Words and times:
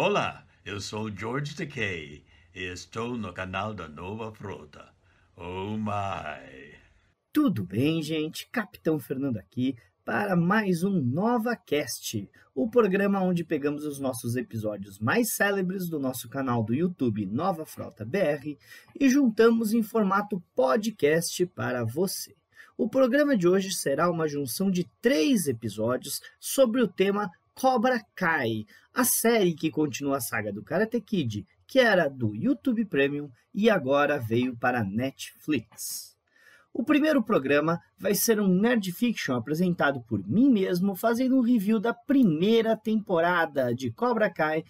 Olá, 0.00 0.46
eu 0.64 0.80
sou 0.80 1.10
George 1.10 1.56
Takei 1.56 2.22
e 2.54 2.62
estou 2.62 3.16
no 3.16 3.32
canal 3.32 3.74
da 3.74 3.88
Nova 3.88 4.32
Frota. 4.32 4.94
Oh 5.36 5.76
my! 5.76 6.76
Tudo 7.32 7.64
bem, 7.64 8.00
gente? 8.00 8.48
Capitão 8.52 9.00
Fernando 9.00 9.38
aqui 9.38 9.74
para 10.04 10.36
mais 10.36 10.84
um 10.84 11.02
Nova 11.02 11.56
Cast, 11.56 12.30
o 12.54 12.70
programa 12.70 13.20
onde 13.20 13.42
pegamos 13.42 13.84
os 13.84 13.98
nossos 13.98 14.36
episódios 14.36 15.00
mais 15.00 15.34
célebres 15.34 15.88
do 15.88 15.98
nosso 15.98 16.28
canal 16.28 16.62
do 16.62 16.72
YouTube 16.72 17.26
Nova 17.26 17.66
Frota 17.66 18.04
BR 18.04 18.56
e 19.00 19.10
juntamos 19.10 19.72
em 19.72 19.82
formato 19.82 20.40
podcast 20.54 21.44
para 21.44 21.84
você. 21.84 22.36
O 22.76 22.88
programa 22.88 23.36
de 23.36 23.48
hoje 23.48 23.72
será 23.72 24.08
uma 24.08 24.28
junção 24.28 24.70
de 24.70 24.88
três 25.02 25.48
episódios 25.48 26.20
sobre 26.38 26.80
o 26.80 26.86
tema 26.86 27.28
Cobra 27.60 28.00
Kai, 28.14 28.66
a 28.94 29.02
série 29.02 29.52
que 29.52 29.68
continua 29.68 30.18
a 30.18 30.20
saga 30.20 30.52
do 30.52 30.62
Karate 30.62 31.00
Kid, 31.00 31.44
que 31.66 31.80
era 31.80 32.08
do 32.08 32.32
YouTube 32.32 32.84
Premium 32.84 33.28
e 33.52 33.68
agora 33.68 34.16
veio 34.16 34.56
para 34.56 34.84
Netflix. 34.84 36.16
O 36.72 36.84
primeiro 36.84 37.20
programa 37.20 37.80
vai 37.98 38.14
ser 38.14 38.38
um 38.38 38.46
Nerd 38.46 38.92
Fiction 38.92 39.34
apresentado 39.34 40.00
por 40.02 40.24
mim 40.24 40.48
mesmo, 40.48 40.94
fazendo 40.94 41.36
um 41.36 41.40
review 41.40 41.80
da 41.80 41.92
primeira 41.92 42.76
temporada 42.76 43.74
de 43.74 43.90
Cobra 43.90 44.32
Kai. 44.32 44.62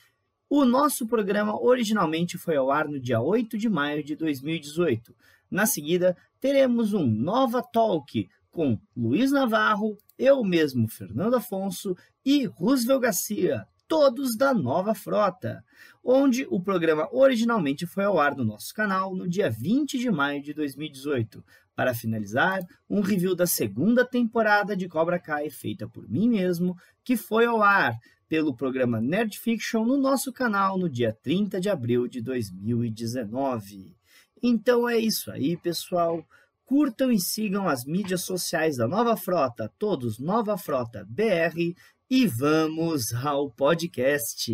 O 0.49 0.65
nosso 0.65 1.07
programa 1.07 1.63
originalmente 1.63 2.39
foi 2.39 2.57
ao 2.57 2.71
ar 2.71 2.89
no 2.89 2.99
dia 2.99 3.21
8 3.21 3.59
de 3.59 3.69
maio 3.69 4.03
de 4.03 4.17
2018. 4.17 5.15
Na 5.51 5.67
seguida, 5.67 6.17
teremos 6.41 6.95
um 6.95 7.07
Nova 7.07 7.63
Talk 7.63 8.31
com 8.51 8.79
Luiz 8.97 9.31
Navarro, 9.31 9.97
eu 10.19 10.43
mesmo, 10.43 10.89
Fernando 10.89 11.35
Afonso 11.35 11.97
e 12.25 12.47
Roosevelt 12.47 13.03
Garcia, 13.03 13.67
todos 13.87 14.37
da 14.37 14.53
Nova 14.53 14.95
Frota, 14.95 15.65
onde 16.05 16.47
o 16.51 16.61
programa 16.61 17.09
originalmente 17.13 17.87
foi 17.87 18.05
ao 18.05 18.19
ar 18.19 18.37
no 18.37 18.45
nosso 18.45 18.75
canal 18.75 19.15
no 19.15 19.29
dia 19.29 19.51
20 19.51 19.99
de 19.99 20.11
maio 20.11 20.43
de 20.43 20.53
2018. 20.53 21.43
Para 21.75 21.95
finalizar, 21.95 22.61
um 22.91 23.01
review 23.01 23.35
da 23.35 23.47
segunda 23.47 24.05
temporada 24.05 24.77
de 24.77 24.89
Cobra 24.89 25.19
Kai 25.19 25.49
feita 25.49 25.89
por 25.89 26.09
mim 26.09 26.29
mesmo, 26.29 26.77
que 27.05 27.17
foi 27.17 27.47
ao 27.47 27.63
ar 27.63 27.97
pelo 28.29 28.55
programa 28.55 29.01
Nerd 29.01 29.39
Fiction 29.39 29.85
no 29.85 29.97
nosso 29.97 30.33
canal 30.33 30.77
no 30.77 30.89
dia 30.89 31.17
30 31.23 31.61
de 31.61 31.71
abril 31.71 32.07
de 32.07 32.21
2019. 32.21 33.97
Então 34.43 34.89
é 34.89 34.99
isso 34.99 35.31
aí, 35.31 35.57
pessoal. 35.57 36.25
Curtam 36.69 37.11
e 37.11 37.19
sigam 37.19 37.67
as 37.67 37.87
mídias 37.87 38.21
sociais 38.21 38.77
da 38.77 38.87
Nova 38.87 39.17
Frota, 39.17 39.73
todos 39.79 40.19
Nova 40.19 40.59
Frota 40.59 41.03
BR, 41.09 41.75
e 42.11 42.27
vamos 42.27 43.11
ao 43.25 43.51
podcast. 43.51 44.53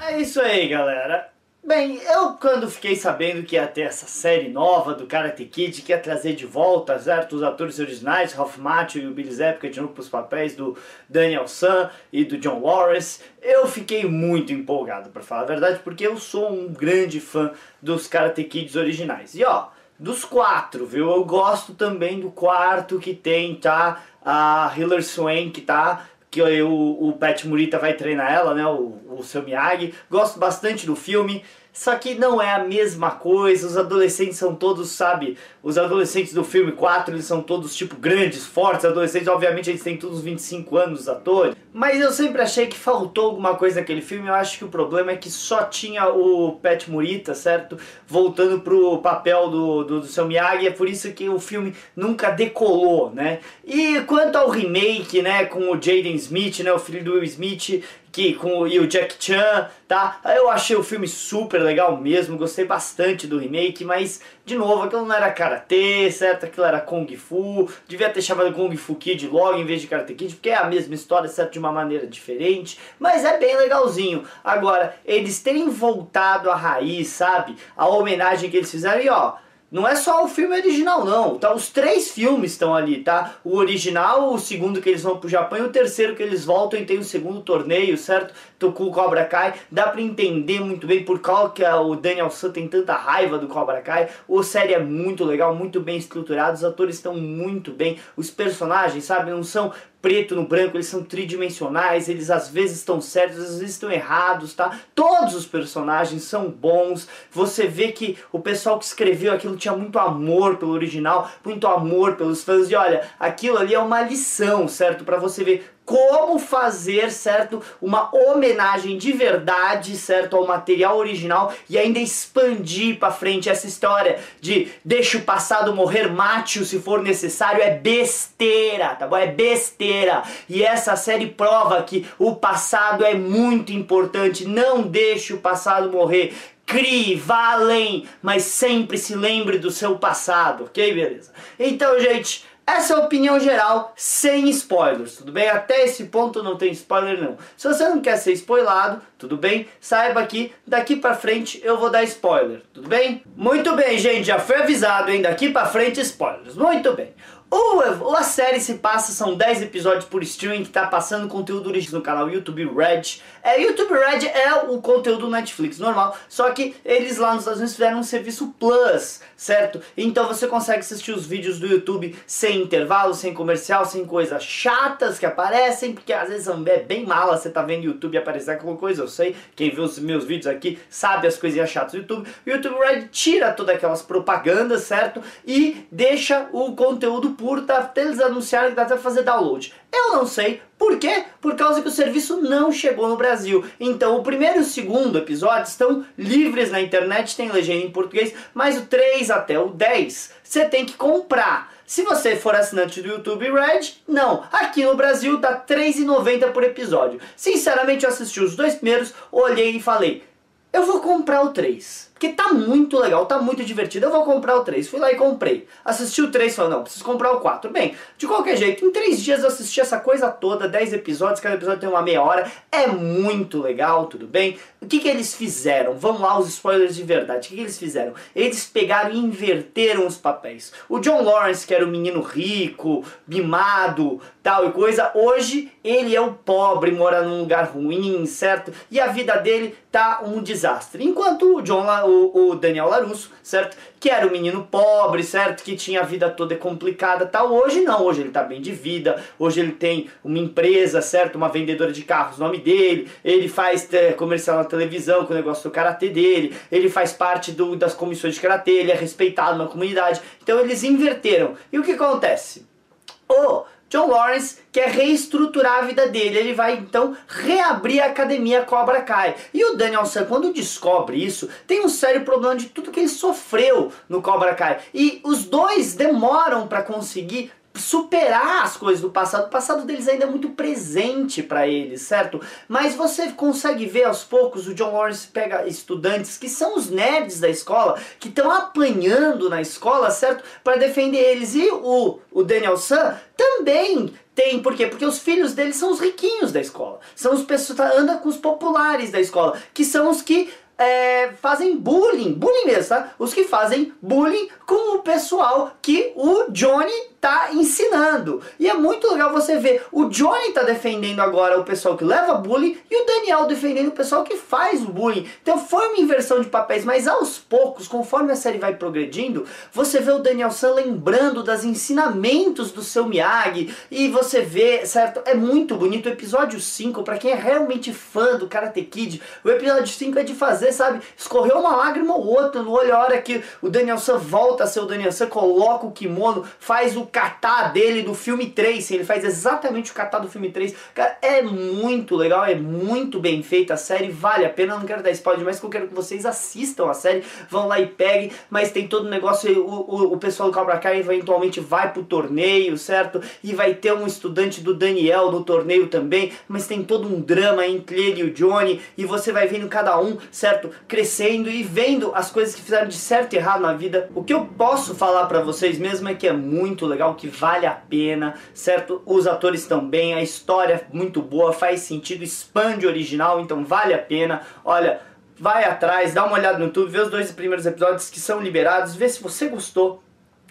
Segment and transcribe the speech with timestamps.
[0.00, 1.31] É isso aí, galera.
[1.64, 5.92] Bem, eu quando fiquei sabendo que ia ter essa série nova do Karate Kid, que
[5.92, 9.80] ia trazer de volta, certo, os atores originais, Ralph Macchio e o Billy Zepka de
[9.80, 10.76] novo para os papéis do
[11.08, 16.04] Daniel San e do John Lawrence, eu fiquei muito empolgado, para falar a verdade, porque
[16.04, 19.36] eu sou um grande fã dos Karate Kids originais.
[19.36, 21.08] E ó, dos quatro, viu?
[21.12, 24.02] Eu gosto também do quarto que tem, tá?
[24.24, 26.08] A Hilary Swank, tá?
[26.32, 29.92] Que o, o Pat Murita vai treinar ela, né, o, o seu Miyagi.
[30.10, 31.44] Gosto bastante do filme.
[31.72, 36.44] Só que não é a mesma coisa, os adolescentes são todos, sabe, os adolescentes do
[36.44, 41.00] filme 4, eles são todos tipo grandes, fortes, adolescentes, obviamente eles têm todos 25 anos,
[41.00, 41.56] os atores.
[41.72, 45.12] Mas eu sempre achei que faltou alguma coisa naquele filme, eu acho que o problema
[45.12, 47.78] é que só tinha o Pat Morita, certo?
[48.06, 52.30] Voltando pro papel do, do, do seu Miyagi, é por isso que o filme nunca
[52.30, 53.38] decolou, né?
[53.64, 57.82] E quanto ao remake, né, com o Jaden Smith, né, o filho do Will Smith,
[58.12, 60.20] que com e o Jack Chan, tá?
[60.36, 65.06] Eu achei o filme super legal mesmo, gostei bastante do remake, mas de novo, aquilo
[65.06, 66.44] não era karatê, certo?
[66.44, 70.14] Aquilo era kung fu, devia ter chamado Kung Fu Kid logo em vez de Karate
[70.14, 71.52] Kid, porque é a mesma história, certo?
[71.52, 74.24] De uma maneira diferente, mas é bem legalzinho.
[74.44, 77.56] Agora, eles terem voltado à raiz, sabe?
[77.76, 79.34] A homenagem que eles fizeram e ó,
[79.72, 81.38] não é só o filme original, não.
[81.38, 81.54] Tá?
[81.54, 83.36] Os três filmes estão ali, tá?
[83.42, 86.78] O original, o segundo que eles vão pro Japão e o terceiro que eles voltam
[86.78, 88.34] e tem o segundo torneio, certo?
[88.58, 89.54] Toku Cobra Kai.
[89.70, 93.48] Dá pra entender muito bem por qual que o Daniel San tem tanta raiva do
[93.48, 94.10] Cobra Kai.
[94.28, 96.54] O série é muito legal, muito bem estruturado.
[96.54, 97.98] Os atores estão muito bem.
[98.14, 99.30] Os personagens, sabe?
[99.30, 99.72] Não são
[100.02, 104.52] preto no branco, eles são tridimensionais, eles às vezes estão certos, às vezes estão errados,
[104.52, 104.80] tá?
[104.94, 107.08] Todos os personagens são bons.
[107.30, 112.16] Você vê que o pessoal que escreveu aquilo tinha muito amor pelo original, muito amor
[112.16, 112.68] pelos fãs.
[112.68, 115.04] E olha, aquilo ali é uma lição, certo?
[115.04, 121.76] Para você ver como fazer, certo, uma homenagem de verdade, certo, ao material original e
[121.76, 127.62] ainda expandir para frente essa história de deixa o passado morrer, mate-o se for necessário,
[127.62, 129.16] é besteira, tá bom?
[129.16, 130.22] É besteira.
[130.48, 136.32] E essa série prova que o passado é muito importante, não deixe o passado morrer.
[136.64, 140.94] Crie, vá além, mas sempre se lembre do seu passado, ok?
[140.94, 141.32] Beleza?
[141.58, 145.48] Então, gente, essa é a opinião geral, sem spoilers, tudo bem?
[145.48, 147.36] Até esse ponto não tem spoiler não.
[147.56, 149.68] Se você não quer ser spoilado, tudo bem?
[149.80, 153.22] Saiba que daqui pra frente eu vou dar spoiler, tudo bem?
[153.36, 155.22] Muito bem, gente, já foi avisado, hein?
[155.22, 157.12] Daqui pra frente spoilers, muito bem.
[157.54, 161.98] Ou a série se passa, são 10 episódios por streaming que tá passando conteúdo original
[161.98, 163.20] no canal YouTube Red.
[163.42, 167.74] É, YouTube Red é o conteúdo Netflix normal, só que eles lá nos Estados Unidos
[167.74, 169.82] fizeram um serviço Plus, certo?
[169.96, 175.18] Então você consegue assistir os vídeos do YouTube sem intervalo, sem comercial, sem coisas chatas
[175.18, 179.02] que aparecem, porque às vezes é bem mala, você tá vendo YouTube aparecer alguma coisa,
[179.02, 182.28] eu sei, quem viu os meus vídeos aqui sabe as coisinhas chatas do YouTube.
[182.46, 185.20] O YouTube Red tira todas aquelas propagandas, certo?
[185.46, 187.92] E deixa o conteúdo puro, tá?
[187.96, 189.74] Eles anunciaram que dá até fazer download.
[189.92, 191.24] Eu não sei, por quê?
[191.40, 193.64] Por causa que o serviço não chegou no Brasil.
[193.80, 198.32] Então, o primeiro e o segundo episódio estão livres na internet, tem legenda em português,
[198.54, 201.72] mas o 3 até o 10 você tem que comprar.
[201.84, 204.44] Se você for assinante do YouTube Red, não.
[204.52, 207.20] Aqui no Brasil tá R$ 3,90 por episódio.
[207.36, 210.22] Sinceramente, eu assisti os dois primeiros, olhei e falei,
[210.72, 212.11] eu vou comprar o 3.
[212.22, 214.06] Porque tá muito legal, tá muito divertido.
[214.06, 214.86] Eu vou comprar o 3.
[214.86, 215.66] Fui lá e comprei.
[215.84, 217.68] Assisti o 3 e falei, não, preciso comprar o 4.
[217.68, 221.56] Bem, de qualquer jeito, em 3 dias eu assisti essa coisa toda, 10 episódios, cada
[221.56, 222.48] episódio tem uma meia hora.
[222.70, 224.56] É muito legal, tudo bem?
[224.80, 225.94] O que, que eles fizeram?
[225.94, 227.48] Vamos lá, os spoilers de verdade.
[227.48, 228.14] O que, que eles fizeram?
[228.36, 230.72] Eles pegaram e inverteram os papéis.
[230.88, 236.20] O John Lawrence, que era o menino rico, mimado, tal e coisa, hoje ele é
[236.20, 238.72] o pobre, mora num lugar ruim, certo?
[238.90, 241.04] E a vida dele tá um desastre.
[241.04, 243.76] Enquanto o John, o, o Daniel Larusso, certo?
[243.98, 245.62] Que era o menino pobre, certo?
[245.62, 247.52] Que tinha a vida toda complicada tal.
[247.52, 251.36] Hoje não, hoje ele tá bem de vida, hoje ele tem uma empresa, certo?
[251.36, 255.68] Uma vendedora de carros, nome dele, ele faz é, comercial na televisão com o negócio
[255.68, 259.66] do karatê dele, ele faz parte do, das comissões de karatê, ele é respeitado na
[259.66, 260.20] comunidade.
[260.42, 261.54] Então eles inverteram.
[261.72, 262.66] E o que acontece?
[263.28, 266.38] O John Lawrence quer reestruturar a vida dele.
[266.38, 269.36] Ele vai então reabrir a academia Cobra Kai.
[269.52, 273.08] E o Daniel San, quando descobre isso, tem um sério problema de tudo que ele
[273.08, 274.78] sofreu no Cobra Kai.
[274.94, 279.46] E os dois demoram para conseguir superar as coisas do passado.
[279.46, 282.40] O passado deles ainda é muito presente para eles, certo?
[282.68, 287.40] Mas você consegue ver aos poucos o John Lawrence pega estudantes que são os nerds
[287.40, 290.44] da escola, que estão apanhando na escola, certo?
[290.62, 291.54] Para defender eles.
[291.54, 294.86] E o, o Daniel San também tem, por quê?
[294.86, 297.00] Porque os filhos dele são os riquinhos da escola.
[297.14, 301.32] São os pessoas que andam com os populares da escola, que são os que é,
[301.40, 303.14] fazem bullying, bullying mesmo, tá?
[303.18, 308.40] Os que fazem bullying com o pessoal que o Johnny tá ensinando.
[308.58, 312.34] E é muito legal você ver o Johnny tá defendendo agora o pessoal que leva
[312.34, 315.28] bullying e o Daniel defendendo o pessoal que faz o bullying.
[315.40, 320.00] Então foi uma inversão de papéis, mas aos poucos, conforme a série vai progredindo, você
[320.00, 325.22] vê o Daniel San lembrando das ensinamentos do seu Miyagi e você vê, certo?
[325.24, 326.06] É muito bonito.
[326.06, 330.24] O episódio 5, para quem é realmente fã do Karate Kid, o episódio 5 é
[330.24, 331.00] de fazer, sabe?
[331.16, 334.66] Escorreu uma lágrima ou outra no olho a hora que o Daniel San volta a
[334.66, 338.90] ser o Daniel San, coloca o kimono, faz o catar dele do filme 3.
[338.90, 340.74] Ele faz exatamente o catar do filme 3.
[340.94, 344.72] Cara, é muito legal, é muito bem feita a série, vale a pena.
[344.72, 347.78] Eu não quero dar spoiler, mas eu quero que vocês assistam a série, vão lá
[347.78, 348.32] e peguem.
[348.48, 352.02] Mas tem todo o negócio, o, o, o pessoal do Cobra Kai eventualmente vai pro
[352.02, 353.20] torneio, certo?
[353.44, 356.32] E vai ter um estudante do Daniel no torneio também.
[356.48, 358.80] Mas tem todo um drama entre ele e o Johnny.
[358.96, 360.70] E você vai vendo cada um, certo?
[360.88, 364.08] Crescendo e vendo as coisas que fizeram de certo e errado na vida.
[364.14, 367.26] O que eu posso falar para vocês mesmo é que é muito legal legal, que
[367.26, 369.02] vale a pena, certo?
[369.04, 373.64] Os atores estão bem, a história é muito boa, faz sentido, expande o original, então
[373.64, 374.42] vale a pena.
[374.64, 375.00] Olha,
[375.38, 378.94] vai atrás, dá uma olhada no YouTube, vê os dois primeiros episódios que são liberados,
[378.94, 380.02] vê se você gostou.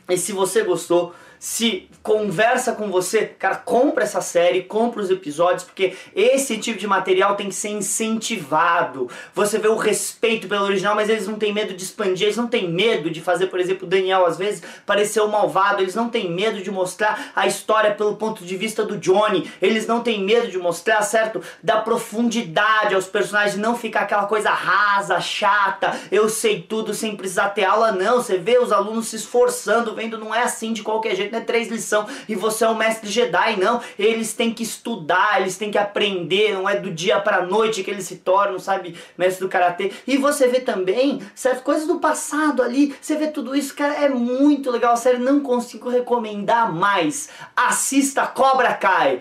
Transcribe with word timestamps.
E 0.10 0.18
se 0.18 0.34
você 0.34 0.64
gostou, 0.64 1.16
se 1.42 1.90
conversa 2.04 2.74
com 2.74 2.92
você, 2.92 3.26
cara, 3.26 3.56
compra 3.56 4.04
essa 4.04 4.22
série, 4.22 4.62
compra 4.62 5.02
os 5.02 5.10
episódios, 5.10 5.64
porque 5.64 5.96
esse 6.16 6.60
tipo 6.60 6.78
de 6.78 6.86
material 6.86 7.36
tem 7.36 7.50
que 7.50 7.56
ser 7.56 7.70
incentivado. 7.70 9.10
Você 9.34 9.58
vê 9.58 9.68
o 9.68 9.76
respeito 9.76 10.48
pelo 10.48 10.66
original, 10.66 10.94
mas 10.94 11.10
eles 11.10 11.28
não 11.28 11.40
têm 11.40 11.52
medo 11.52 11.74
de 11.74 11.84
expandir, 11.84 12.28
eles 12.28 12.38
não 12.38 12.46
têm 12.46 12.70
medo 12.70 13.10
de 13.10 13.22
fazer, 13.22 13.48
por 13.48 13.60
exemplo, 13.60 13.88
o 13.88 13.90
Daniel 13.90 14.24
às 14.24 14.38
vezes 14.38 14.62
parecer 14.86 15.20
o 15.20 15.28
malvado, 15.28 15.82
eles 15.82 15.96
não 15.96 16.10
têm 16.10 16.30
medo 16.30 16.62
de 16.62 16.70
mostrar 16.70 17.32
a 17.36 17.48
história 17.48 17.96
pelo 17.96 18.16
ponto 18.18 18.46
de 18.46 18.56
vista 18.56 18.86
do 18.86 19.00
Johnny, 19.00 19.50
eles 19.60 19.88
não 19.88 20.04
têm 20.04 20.24
medo 20.24 20.48
de 20.48 20.60
mostrar, 20.60 21.02
certo, 21.02 21.42
da 21.64 21.82
profundidade 21.82 22.94
aos 22.94 23.08
personagens, 23.08 23.58
não 23.58 23.76
ficar 23.76 24.02
aquela 24.02 24.28
coisa 24.28 24.52
rasa, 24.52 25.20
chata, 25.20 26.00
eu 26.12 26.30
sei 26.30 26.62
tudo 26.62 26.94
sem 26.94 27.16
precisar 27.16 27.50
ter 27.50 27.64
aula, 27.64 27.92
não. 27.92 28.18
Você 28.18 28.38
vê 28.38 28.60
os 28.60 28.72
alunos 28.72 29.08
se 29.08 29.16
esforçando, 29.16 29.96
vendo, 29.96 30.20
não 30.20 30.36
é 30.36 30.44
assim 30.44 30.72
de 30.72 30.84
qualquer 30.84 31.16
jeito 31.16 31.31
não 31.32 31.40
é 31.40 31.42
três 31.44 31.70
lição 31.70 32.08
e 32.28 32.36
você 32.36 32.64
é 32.64 32.70
um 32.70 32.76
mestre 32.76 33.10
Jedi, 33.10 33.58
não. 33.58 33.82
Eles 33.98 34.34
têm 34.34 34.54
que 34.54 34.64
estudar, 34.64 35.42
eles 35.42 35.58
têm 35.58 35.72
que 35.72 35.78
aprender, 35.78 36.54
não 36.54 36.68
é 36.68 36.76
do 36.76 36.92
dia 36.92 37.20
pra 37.20 37.46
noite 37.46 37.84
que 37.84 37.92
eles 37.92 38.06
se 38.06 38.18
tornam, 38.18 38.60
sabe, 38.60 38.96
mestre 39.18 39.46
do 39.46 39.50
karatê. 39.50 39.92
E 40.06 40.18
você 40.18 40.48
vê 40.48 40.60
também, 40.60 41.22
certo, 41.36 41.64
coisas 41.64 41.88
do 41.88 42.00
passado 42.00 42.62
ali, 42.62 42.96
você 43.02 43.16
vê 43.16 43.28
tudo 43.28 43.56
isso, 43.56 43.76
cara, 43.76 43.94
é 43.94 44.10
muito 44.10 44.70
legal, 44.72 44.94
a 44.94 44.98
série 44.98 45.18
não 45.18 45.40
consigo 45.40 45.90
recomendar 45.90 46.72
mais. 46.72 47.30
Assista 47.56 48.26
Cobra 48.28 48.74
Kai. 48.74 49.20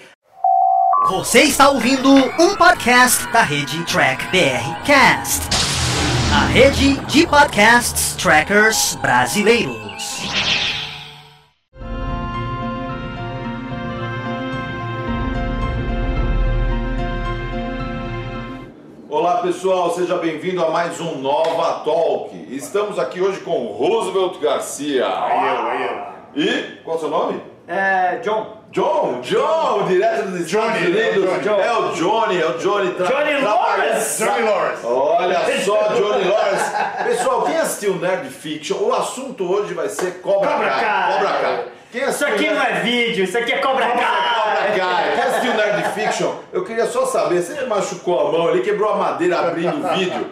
Você 1.08 1.42
está 1.44 1.70
ouvindo 1.70 2.12
um 2.12 2.54
podcast 2.56 3.26
da 3.28 3.40
rede 3.40 3.82
Track 3.84 4.22
BR 4.26 4.84
Cast, 4.84 5.48
a 6.34 6.44
rede 6.46 6.94
de 7.06 7.26
podcasts 7.26 8.14
trackers 8.16 8.96
brasileiros. 8.96 9.89
Olá 19.40 19.46
pessoal, 19.54 19.90
seja 19.94 20.16
bem-vindo 20.16 20.62
a 20.62 20.68
mais 20.68 21.00
um 21.00 21.16
Nova 21.16 21.82
Talk. 21.82 22.30
Estamos 22.50 22.98
aqui 22.98 23.22
hoje 23.22 23.40
com 23.40 23.68
Roosevelt 23.68 24.38
Garcia. 24.38 25.06
E 26.36 26.78
qual 26.84 26.96
é 26.96 26.98
o 26.98 27.00
seu 27.00 27.08
nome? 27.08 27.42
É, 27.66 28.16
John. 28.16 28.58
John, 28.70 29.20
John, 29.22 29.86
direto 29.88 30.26
dos 30.26 30.40
Estados 30.42 30.78
Johnny, 30.78 30.86
Unidos. 30.88 31.24
é 31.24 31.38
o 31.38 31.40
Johnny. 31.40 31.62
É 31.62 31.72
o 31.72 31.88
Johnny, 31.94 32.40
é 32.42 32.46
o 32.46 32.58
Johnny. 32.58 32.90
Tra 32.90 33.06
Johnny 33.06 33.40
Lawrence. 33.40 34.22
Johnny 34.22 34.42
Lawrence. 34.42 34.86
Olha 34.86 35.38
só, 35.64 35.88
Johnny 35.94 36.24
Lawrence. 36.28 36.70
Pessoal, 37.04 37.42
quem 37.44 37.56
assistiu 37.56 37.94
Nerd 37.94 38.28
Fiction, 38.28 38.76
o 38.76 38.92
assunto 38.92 39.50
hoje 39.50 39.72
vai 39.72 39.88
ser 39.88 40.20
Cobra, 40.20 40.50
Cobra 40.50 40.68
Kai. 40.68 41.12
Cobra 41.14 41.28
Kai. 41.40 41.64
Quem 41.90 42.02
Isso 42.02 42.10
assistiu 42.10 42.28
aqui 42.28 42.50
não 42.50 42.62
é 42.62 42.72
vídeo, 42.82 43.24
isso 43.24 43.38
aqui 43.38 43.52
é 43.52 43.58
Cobra 43.58 43.86
Kai. 43.86 43.96
Cobra 43.96 44.78
Kai. 44.78 45.14
Quer 45.16 45.22
assistir 45.22 45.48
o 45.48 45.54
Nerd 45.54 45.69
Fiction? 46.10 46.34
Eu 46.52 46.64
queria 46.64 46.86
só 46.86 47.06
saber, 47.06 47.40
você 47.42 47.60
machucou 47.66 48.20
a 48.28 48.32
mão, 48.32 48.50
ele 48.50 48.62
quebrou 48.62 48.90
a 48.90 48.96
madeira 48.96 49.38
abrindo 49.40 49.84
o 49.84 49.88
vídeo. 49.94 50.26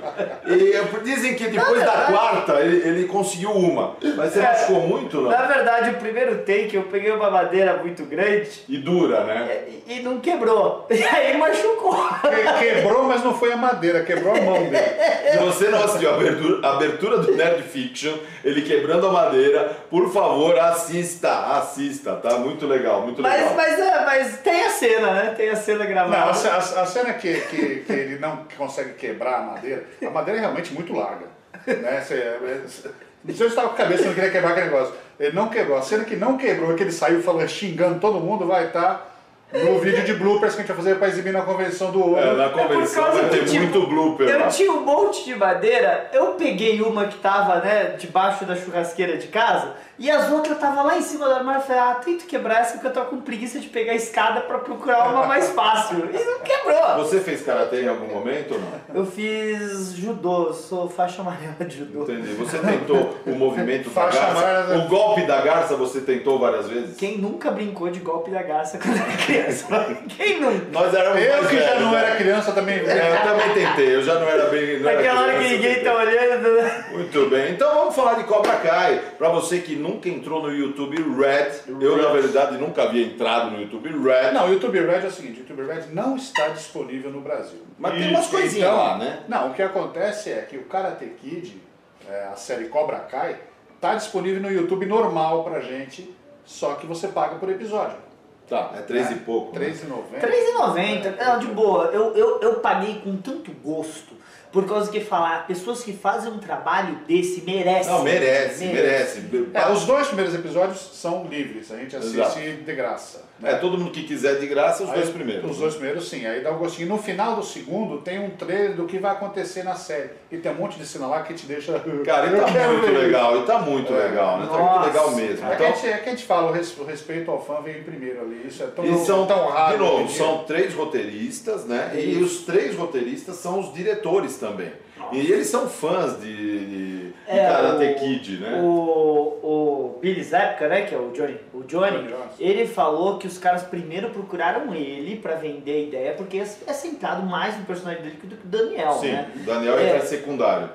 E 0.46 0.72
eh, 0.72 0.84
dizem 1.04 1.34
que 1.34 1.48
depois 1.48 1.80
da 1.84 1.92
quarta 2.06 2.60
ele, 2.60 2.86
ele 2.88 3.04
conseguiu 3.08 3.50
uma. 3.52 3.96
Mas 4.16 4.32
você 4.32 4.40
É. 4.40 4.42
machucou 4.42 4.80
muito, 4.80 5.20
não? 5.20 5.30
Na 5.30 5.42
verdade, 5.46 5.90
o 5.90 5.94
primeiro 5.94 6.38
take 6.38 6.74
eu 6.74 6.82
peguei 6.84 7.10
uma 7.12 7.30
madeira 7.30 7.74
muito 7.76 8.04
grande 8.04 8.48
E 8.68 8.76
dura, 8.78 9.24
né? 9.24 9.64
e, 9.86 9.98
e 9.98 10.02
não 10.02 10.18
quebrou. 10.20 10.86
E 10.98 11.02
aí 11.02 11.36
machucou. 11.36 11.94
Que- 12.22 12.58
Quebrou, 12.68 13.04
mas 13.04 13.22
não 13.22 13.34
foi 13.34 13.52
a 13.52 13.56
madeira, 13.56 14.02
quebrou 14.02 14.34
a 14.34 14.40
mão 14.40 14.54
dele. 14.64 14.76
Se 15.30 15.38
você 15.38 15.68
não 15.68 15.82
assistiu 15.84 16.10
a 16.10 16.14
abertura, 16.14 16.66
a 16.66 16.72
abertura 16.74 17.18
do 17.18 17.32
Nerd 17.36 17.62
Fiction, 17.62 18.12
ele 18.44 18.62
quebrando 18.62 19.06
a 19.06 19.12
madeira, 19.12 19.76
por 19.90 20.10
favor, 20.12 20.58
assista, 20.58 21.30
assista, 21.58 22.14
tá? 22.14 22.36
Muito 22.38 22.66
legal, 22.66 23.02
muito 23.02 23.22
Mas, 23.22 23.34
legal. 23.40 23.54
mas, 23.54 23.78
é, 23.78 24.04
mas 24.04 24.38
tem 24.38 24.64
a 24.64 24.70
cena, 24.70 25.10
né? 25.12 25.34
Tem 25.36 25.50
a 25.50 25.56
cena 25.56 25.67
Não, 25.76 25.86
gravada. 25.86 26.30
a, 26.30 26.34
ce- 26.34 26.48
a- 26.48 26.82
a 26.82 26.86
cena 26.86 27.14
que, 27.14 27.34
que, 27.42 27.76
que 27.86 27.92
ele 27.92 28.18
não 28.18 28.44
consegue 28.56 28.94
quebrar 28.94 29.38
a 29.40 29.42
madeira, 29.42 29.84
a 30.04 30.10
madeira 30.10 30.38
é 30.38 30.42
realmente 30.42 30.72
muito 30.72 30.92
larga. 30.94 31.26
Né? 31.66 32.00
Você, 32.00 32.94
não 33.24 33.34
sei 33.34 33.46
se 33.46 33.52
estava 33.52 33.68
com 33.68 33.74
a 33.74 33.78
cabeça 33.78 34.04
não 34.06 34.14
queria 34.14 34.30
quebrar 34.30 34.50
aquele 34.52 34.66
negócio. 34.66 34.94
Ele 35.18 35.34
não 35.34 35.48
quebrou. 35.48 35.76
A 35.76 35.82
cena 35.82 36.04
que 36.04 36.16
não 36.16 36.38
quebrou, 36.38 36.74
que 36.74 36.82
ele 36.82 36.92
saiu 36.92 37.22
falando, 37.22 37.48
xingando 37.48 37.98
todo 38.00 38.20
mundo, 38.20 38.46
vai 38.46 38.66
estar 38.66 39.17
no 39.52 39.78
vídeo 39.78 40.04
de 40.04 40.12
bloopers 40.14 40.54
que 40.54 40.60
a 40.60 40.64
gente 40.64 40.74
vai 40.74 40.84
fazer 40.84 40.96
para 40.98 41.08
exibir 41.08 41.32
na 41.32 41.40
convenção 41.42 41.90
do 41.90 42.00
É, 42.18 42.24
ouro. 42.26 42.36
na 42.36 42.48
convenção 42.50 43.04
causa 43.04 43.20
vai 43.22 43.30
ter 43.30 43.44
tipo, 43.46 43.62
muito 43.62 43.86
blooper 43.86 44.28
Eu 44.28 44.40
lá. 44.40 44.46
tinha 44.48 44.70
um 44.72 44.80
monte 44.82 45.24
de 45.24 45.34
madeira, 45.34 46.10
eu 46.12 46.32
peguei 46.34 46.80
uma 46.82 47.06
que 47.06 47.16
tava, 47.18 47.56
né, 47.60 47.94
debaixo 47.98 48.44
da 48.44 48.54
churrasqueira 48.54 49.16
de 49.16 49.28
casa, 49.28 49.72
e 49.98 50.08
as 50.10 50.30
outras 50.30 50.54
estavam 50.56 50.86
lá 50.86 50.96
em 50.96 51.02
cima 51.02 51.26
do 51.26 51.32
armário. 51.34 51.60
Eu 51.60 51.66
falei, 51.66 51.80
ah, 51.82 51.94
tento 52.04 52.24
quebrar 52.26 52.60
essa 52.60 52.74
porque 52.74 52.86
eu 52.86 52.92
tô 52.92 53.00
com 53.06 53.20
preguiça 53.20 53.58
de 53.58 53.66
pegar 53.68 53.92
a 53.92 53.96
escada 53.96 54.42
pra 54.42 54.58
procurar 54.58 55.08
uma 55.10 55.26
mais 55.26 55.48
fácil. 55.50 56.08
E 56.12 56.24
não 56.24 56.38
quebrou. 56.40 56.98
Você 56.98 57.18
fez 57.18 57.42
karatê 57.42 57.82
em 57.82 57.88
algum 57.88 58.06
momento 58.06 58.54
ou 58.54 58.60
não? 58.60 58.68
Eu 58.94 59.04
fiz 59.06 59.92
judô, 59.96 60.52
sou 60.52 60.88
faixa 60.88 61.20
amarela 61.22 61.56
de 61.66 61.78
judô. 61.78 62.02
Entendi. 62.02 62.32
Você 62.34 62.58
tentou 62.58 63.12
o 63.26 63.30
movimento 63.32 63.86
da 63.88 63.90
Faixa 64.02 64.20
garça? 64.20 64.38
amarela. 64.38 64.84
O 64.84 64.88
golpe 64.88 65.22
da 65.22 65.40
garça 65.40 65.74
você 65.74 66.00
tentou 66.00 66.38
várias 66.38 66.68
vezes? 66.68 66.96
Quem 66.96 67.18
nunca 67.18 67.50
brincou 67.50 67.90
de 67.90 67.98
golpe 67.98 68.30
da 68.30 68.42
garça 68.42 68.78
quando 68.78 68.96
era 68.96 69.16
criança? 69.16 69.37
Quem 70.16 70.40
nunca? 70.40 70.66
Nós 70.72 70.94
éramos 70.94 71.22
Eu 71.22 71.46
que 71.46 71.56
já 71.58 71.66
velhos, 71.66 71.80
não 71.82 71.92
né? 71.92 72.04
era 72.06 72.16
criança 72.16 72.52
também. 72.52 72.78
É, 72.78 73.12
eu 73.12 73.22
também 73.22 73.54
tentei, 73.54 73.94
eu 73.94 74.02
já 74.02 74.14
não 74.14 74.28
era 74.28 74.46
bem. 74.46 74.80
Não 74.80 74.90
era 74.90 75.00
Aquela 75.00 75.20
hora 75.22 75.38
que 75.38 75.48
ninguém 75.48 75.84
tá 75.84 75.94
olhando. 75.94 76.52
né? 76.62 76.84
Muito 76.92 77.30
bem, 77.30 77.52
então 77.52 77.74
vamos 77.74 77.94
falar 77.94 78.14
de 78.14 78.24
Cobra 78.24 78.56
Kai. 78.56 79.00
Pra 79.18 79.28
você 79.28 79.58
que 79.58 79.76
nunca 79.76 80.08
entrou 80.08 80.42
no 80.42 80.50
YouTube 80.52 80.96
Red, 80.96 81.72
eu 81.80 81.96
na 81.96 82.08
verdade 82.10 82.56
nunca 82.58 82.82
havia 82.84 83.04
entrado 83.06 83.50
no 83.50 83.60
YouTube 83.60 83.88
Red. 83.90 84.32
Não, 84.32 84.48
o 84.48 84.52
YouTube 84.52 84.78
Red 84.80 85.04
é 85.04 85.06
o 85.06 85.10
seguinte, 85.10 85.40
o 85.40 85.40
YouTube 85.40 85.66
Red 85.66 85.82
não 85.92 86.16
está 86.16 86.48
disponível 86.48 87.10
no 87.10 87.20
Brasil. 87.20 87.60
Mas 87.78 87.94
tem 87.94 88.10
umas 88.10 88.26
coisinhas 88.26 88.68
Então, 88.68 88.76
lá, 88.76 88.98
né? 88.98 89.20
Não, 89.28 89.50
o 89.50 89.54
que 89.54 89.62
acontece 89.62 90.30
é 90.30 90.42
que 90.42 90.56
o 90.56 90.64
Karate 90.64 91.04
Kid, 91.20 91.60
é, 92.10 92.28
a 92.32 92.36
série 92.36 92.66
Cobra 92.66 92.98
Kai, 93.00 93.36
está 93.74 93.94
disponível 93.94 94.40
no 94.42 94.50
YouTube 94.50 94.86
normal 94.86 95.44
pra 95.44 95.60
gente, 95.60 96.12
só 96.44 96.74
que 96.74 96.86
você 96.86 97.08
paga 97.08 97.36
por 97.36 97.48
episódio. 97.48 97.96
Tá, 98.48 98.72
é 98.76 98.82
três 98.82 99.10
e 99.10 99.16
pouco. 99.16 99.58
né? 99.58 99.66
R$13,90. 99.66 100.20
R$3,90. 100.20 101.16
Não, 101.26 101.38
de 101.38 101.46
boa. 101.48 101.84
Eu, 101.86 102.16
eu, 102.16 102.40
eu 102.40 102.54
paguei 102.60 103.00
com 103.04 103.16
tanto 103.16 103.50
gosto. 103.52 104.16
Por 104.50 104.66
causa 104.66 104.90
que 104.90 105.00
falar, 105.00 105.46
pessoas 105.46 105.82
que 105.84 105.92
fazem 105.92 106.32
um 106.32 106.38
trabalho 106.38 107.00
desse 107.06 107.42
merecem. 107.42 107.92
Não, 107.92 108.02
merece, 108.02 108.64
merece. 108.64 109.22
É, 109.52 109.70
os 109.70 109.84
dois 109.84 110.06
primeiros 110.06 110.34
episódios 110.34 110.78
são 110.94 111.26
livres, 111.26 111.70
a 111.70 111.76
gente 111.76 111.94
assiste 111.94 112.16
Exato. 112.16 112.40
de 112.64 112.74
graça. 112.74 113.27
Né? 113.40 113.52
É, 113.52 113.54
todo 113.56 113.78
mundo 113.78 113.90
que 113.90 114.02
quiser 114.04 114.38
de 114.38 114.46
graça, 114.46 114.82
os 114.82 114.90
Aí, 114.90 114.96
dois 114.96 115.10
primeiros. 115.10 115.50
Os 115.50 115.58
dois 115.58 115.74
primeiros, 115.74 116.08
sim. 116.08 116.26
Aí 116.26 116.40
dá 116.42 116.50
um 116.52 116.58
gostinho. 116.58 116.88
No 116.88 116.98
final 116.98 117.36
do 117.36 117.42
segundo, 117.44 117.98
tem 117.98 118.18
um 118.18 118.30
trailer 118.30 118.74
do 118.74 118.84
que 118.86 118.98
vai 118.98 119.12
acontecer 119.12 119.62
na 119.62 119.74
série. 119.74 120.10
E 120.30 120.36
tem 120.38 120.50
um 120.52 120.56
monte 120.56 120.78
de 120.78 120.86
cena 120.86 121.06
lá 121.06 121.22
que 121.22 121.34
te 121.34 121.46
deixa. 121.46 121.78
Cara, 122.04 122.26
e 122.26 122.30
tá 122.40 122.46
muito 122.68 122.86
ver 122.86 122.98
legal, 122.98 123.38
e 123.38 123.42
tá 123.44 123.58
muito 123.60 123.92
É. 123.94 123.96
legal, 124.08 124.38
né? 124.38 124.46
Tá 124.46 124.52
Nossa, 124.58 124.72
muito 124.80 124.86
legal 124.86 125.10
mesmo. 125.12 125.46
É, 125.46 125.56
que 125.56 125.62
a 125.64 125.68
Então, 125.68 125.80
gente, 125.80 125.92
é 125.92 125.98
que 125.98 126.08
a 126.08 126.12
gente 126.12 126.24
fala, 126.24 126.50
o 126.50 126.52
res- 126.52 126.76
o 126.78 126.84
respeito 126.84 127.30
ao 127.30 127.44
fã 127.44 127.60
vem 127.62 127.82
primeiro 127.82 128.20
ali. 128.22 128.42
Isso 128.46 128.62
é 128.62 128.66
tão, 128.66 128.84
e 128.84 128.98
são, 129.04 129.26
tão 129.26 129.46
raro. 129.48 129.72
de 129.72 129.78
novo, 129.84 130.08
são 130.10 130.44
três 130.44 130.74
roteiristas, 130.74 131.64
né? 131.64 131.92
E 131.94 132.16
os 132.22 132.38
três 132.42 132.74
roteiristas 132.76 133.36
são 133.36 133.60
os 133.60 133.72
diretores 133.72 134.36
também. 134.36 134.72
E 135.12 135.18
eles 135.32 135.46
são 135.46 135.68
fãs 135.68 136.20
de, 136.20 136.34
de, 136.34 136.66
de 137.08 137.14
É, 137.26 137.46
Karate 137.46 137.84
o- 137.84 137.94
Kid, 137.94 138.36
né? 138.40 138.60
O 138.62 139.38
Billy 140.00 140.22
Zabka, 140.22 140.68
né, 140.68 140.82
que 140.82 140.94
é 140.94 140.98
o 140.98 141.10
Johnny, 141.10 141.36
o 141.52 141.62
Johnny, 141.64 142.08
ele 142.38 142.66
falou 142.66 143.18
que 143.18 143.26
os 143.26 143.38
caras 143.38 143.62
primeiro 143.62 144.10
procuraram 144.10 144.74
ele 144.74 145.16
pra 145.16 145.34
vender 145.34 145.72
a 145.72 145.78
ideia, 145.80 146.12
porque 146.14 146.38
é 146.38 146.44
centrado 146.44 147.22
mais 147.22 147.56
no 147.58 147.64
personagem 147.64 148.02
dele 148.02 148.18
do 148.22 148.36
que 148.36 148.44
o 148.46 148.48
Daniel, 148.48 148.92
Sim, 148.94 149.12
né? 149.12 149.32
o 149.34 149.38
Daniel 149.40 149.78
É. 149.78 149.88
entra 149.96 150.06
secundário. 150.06 150.70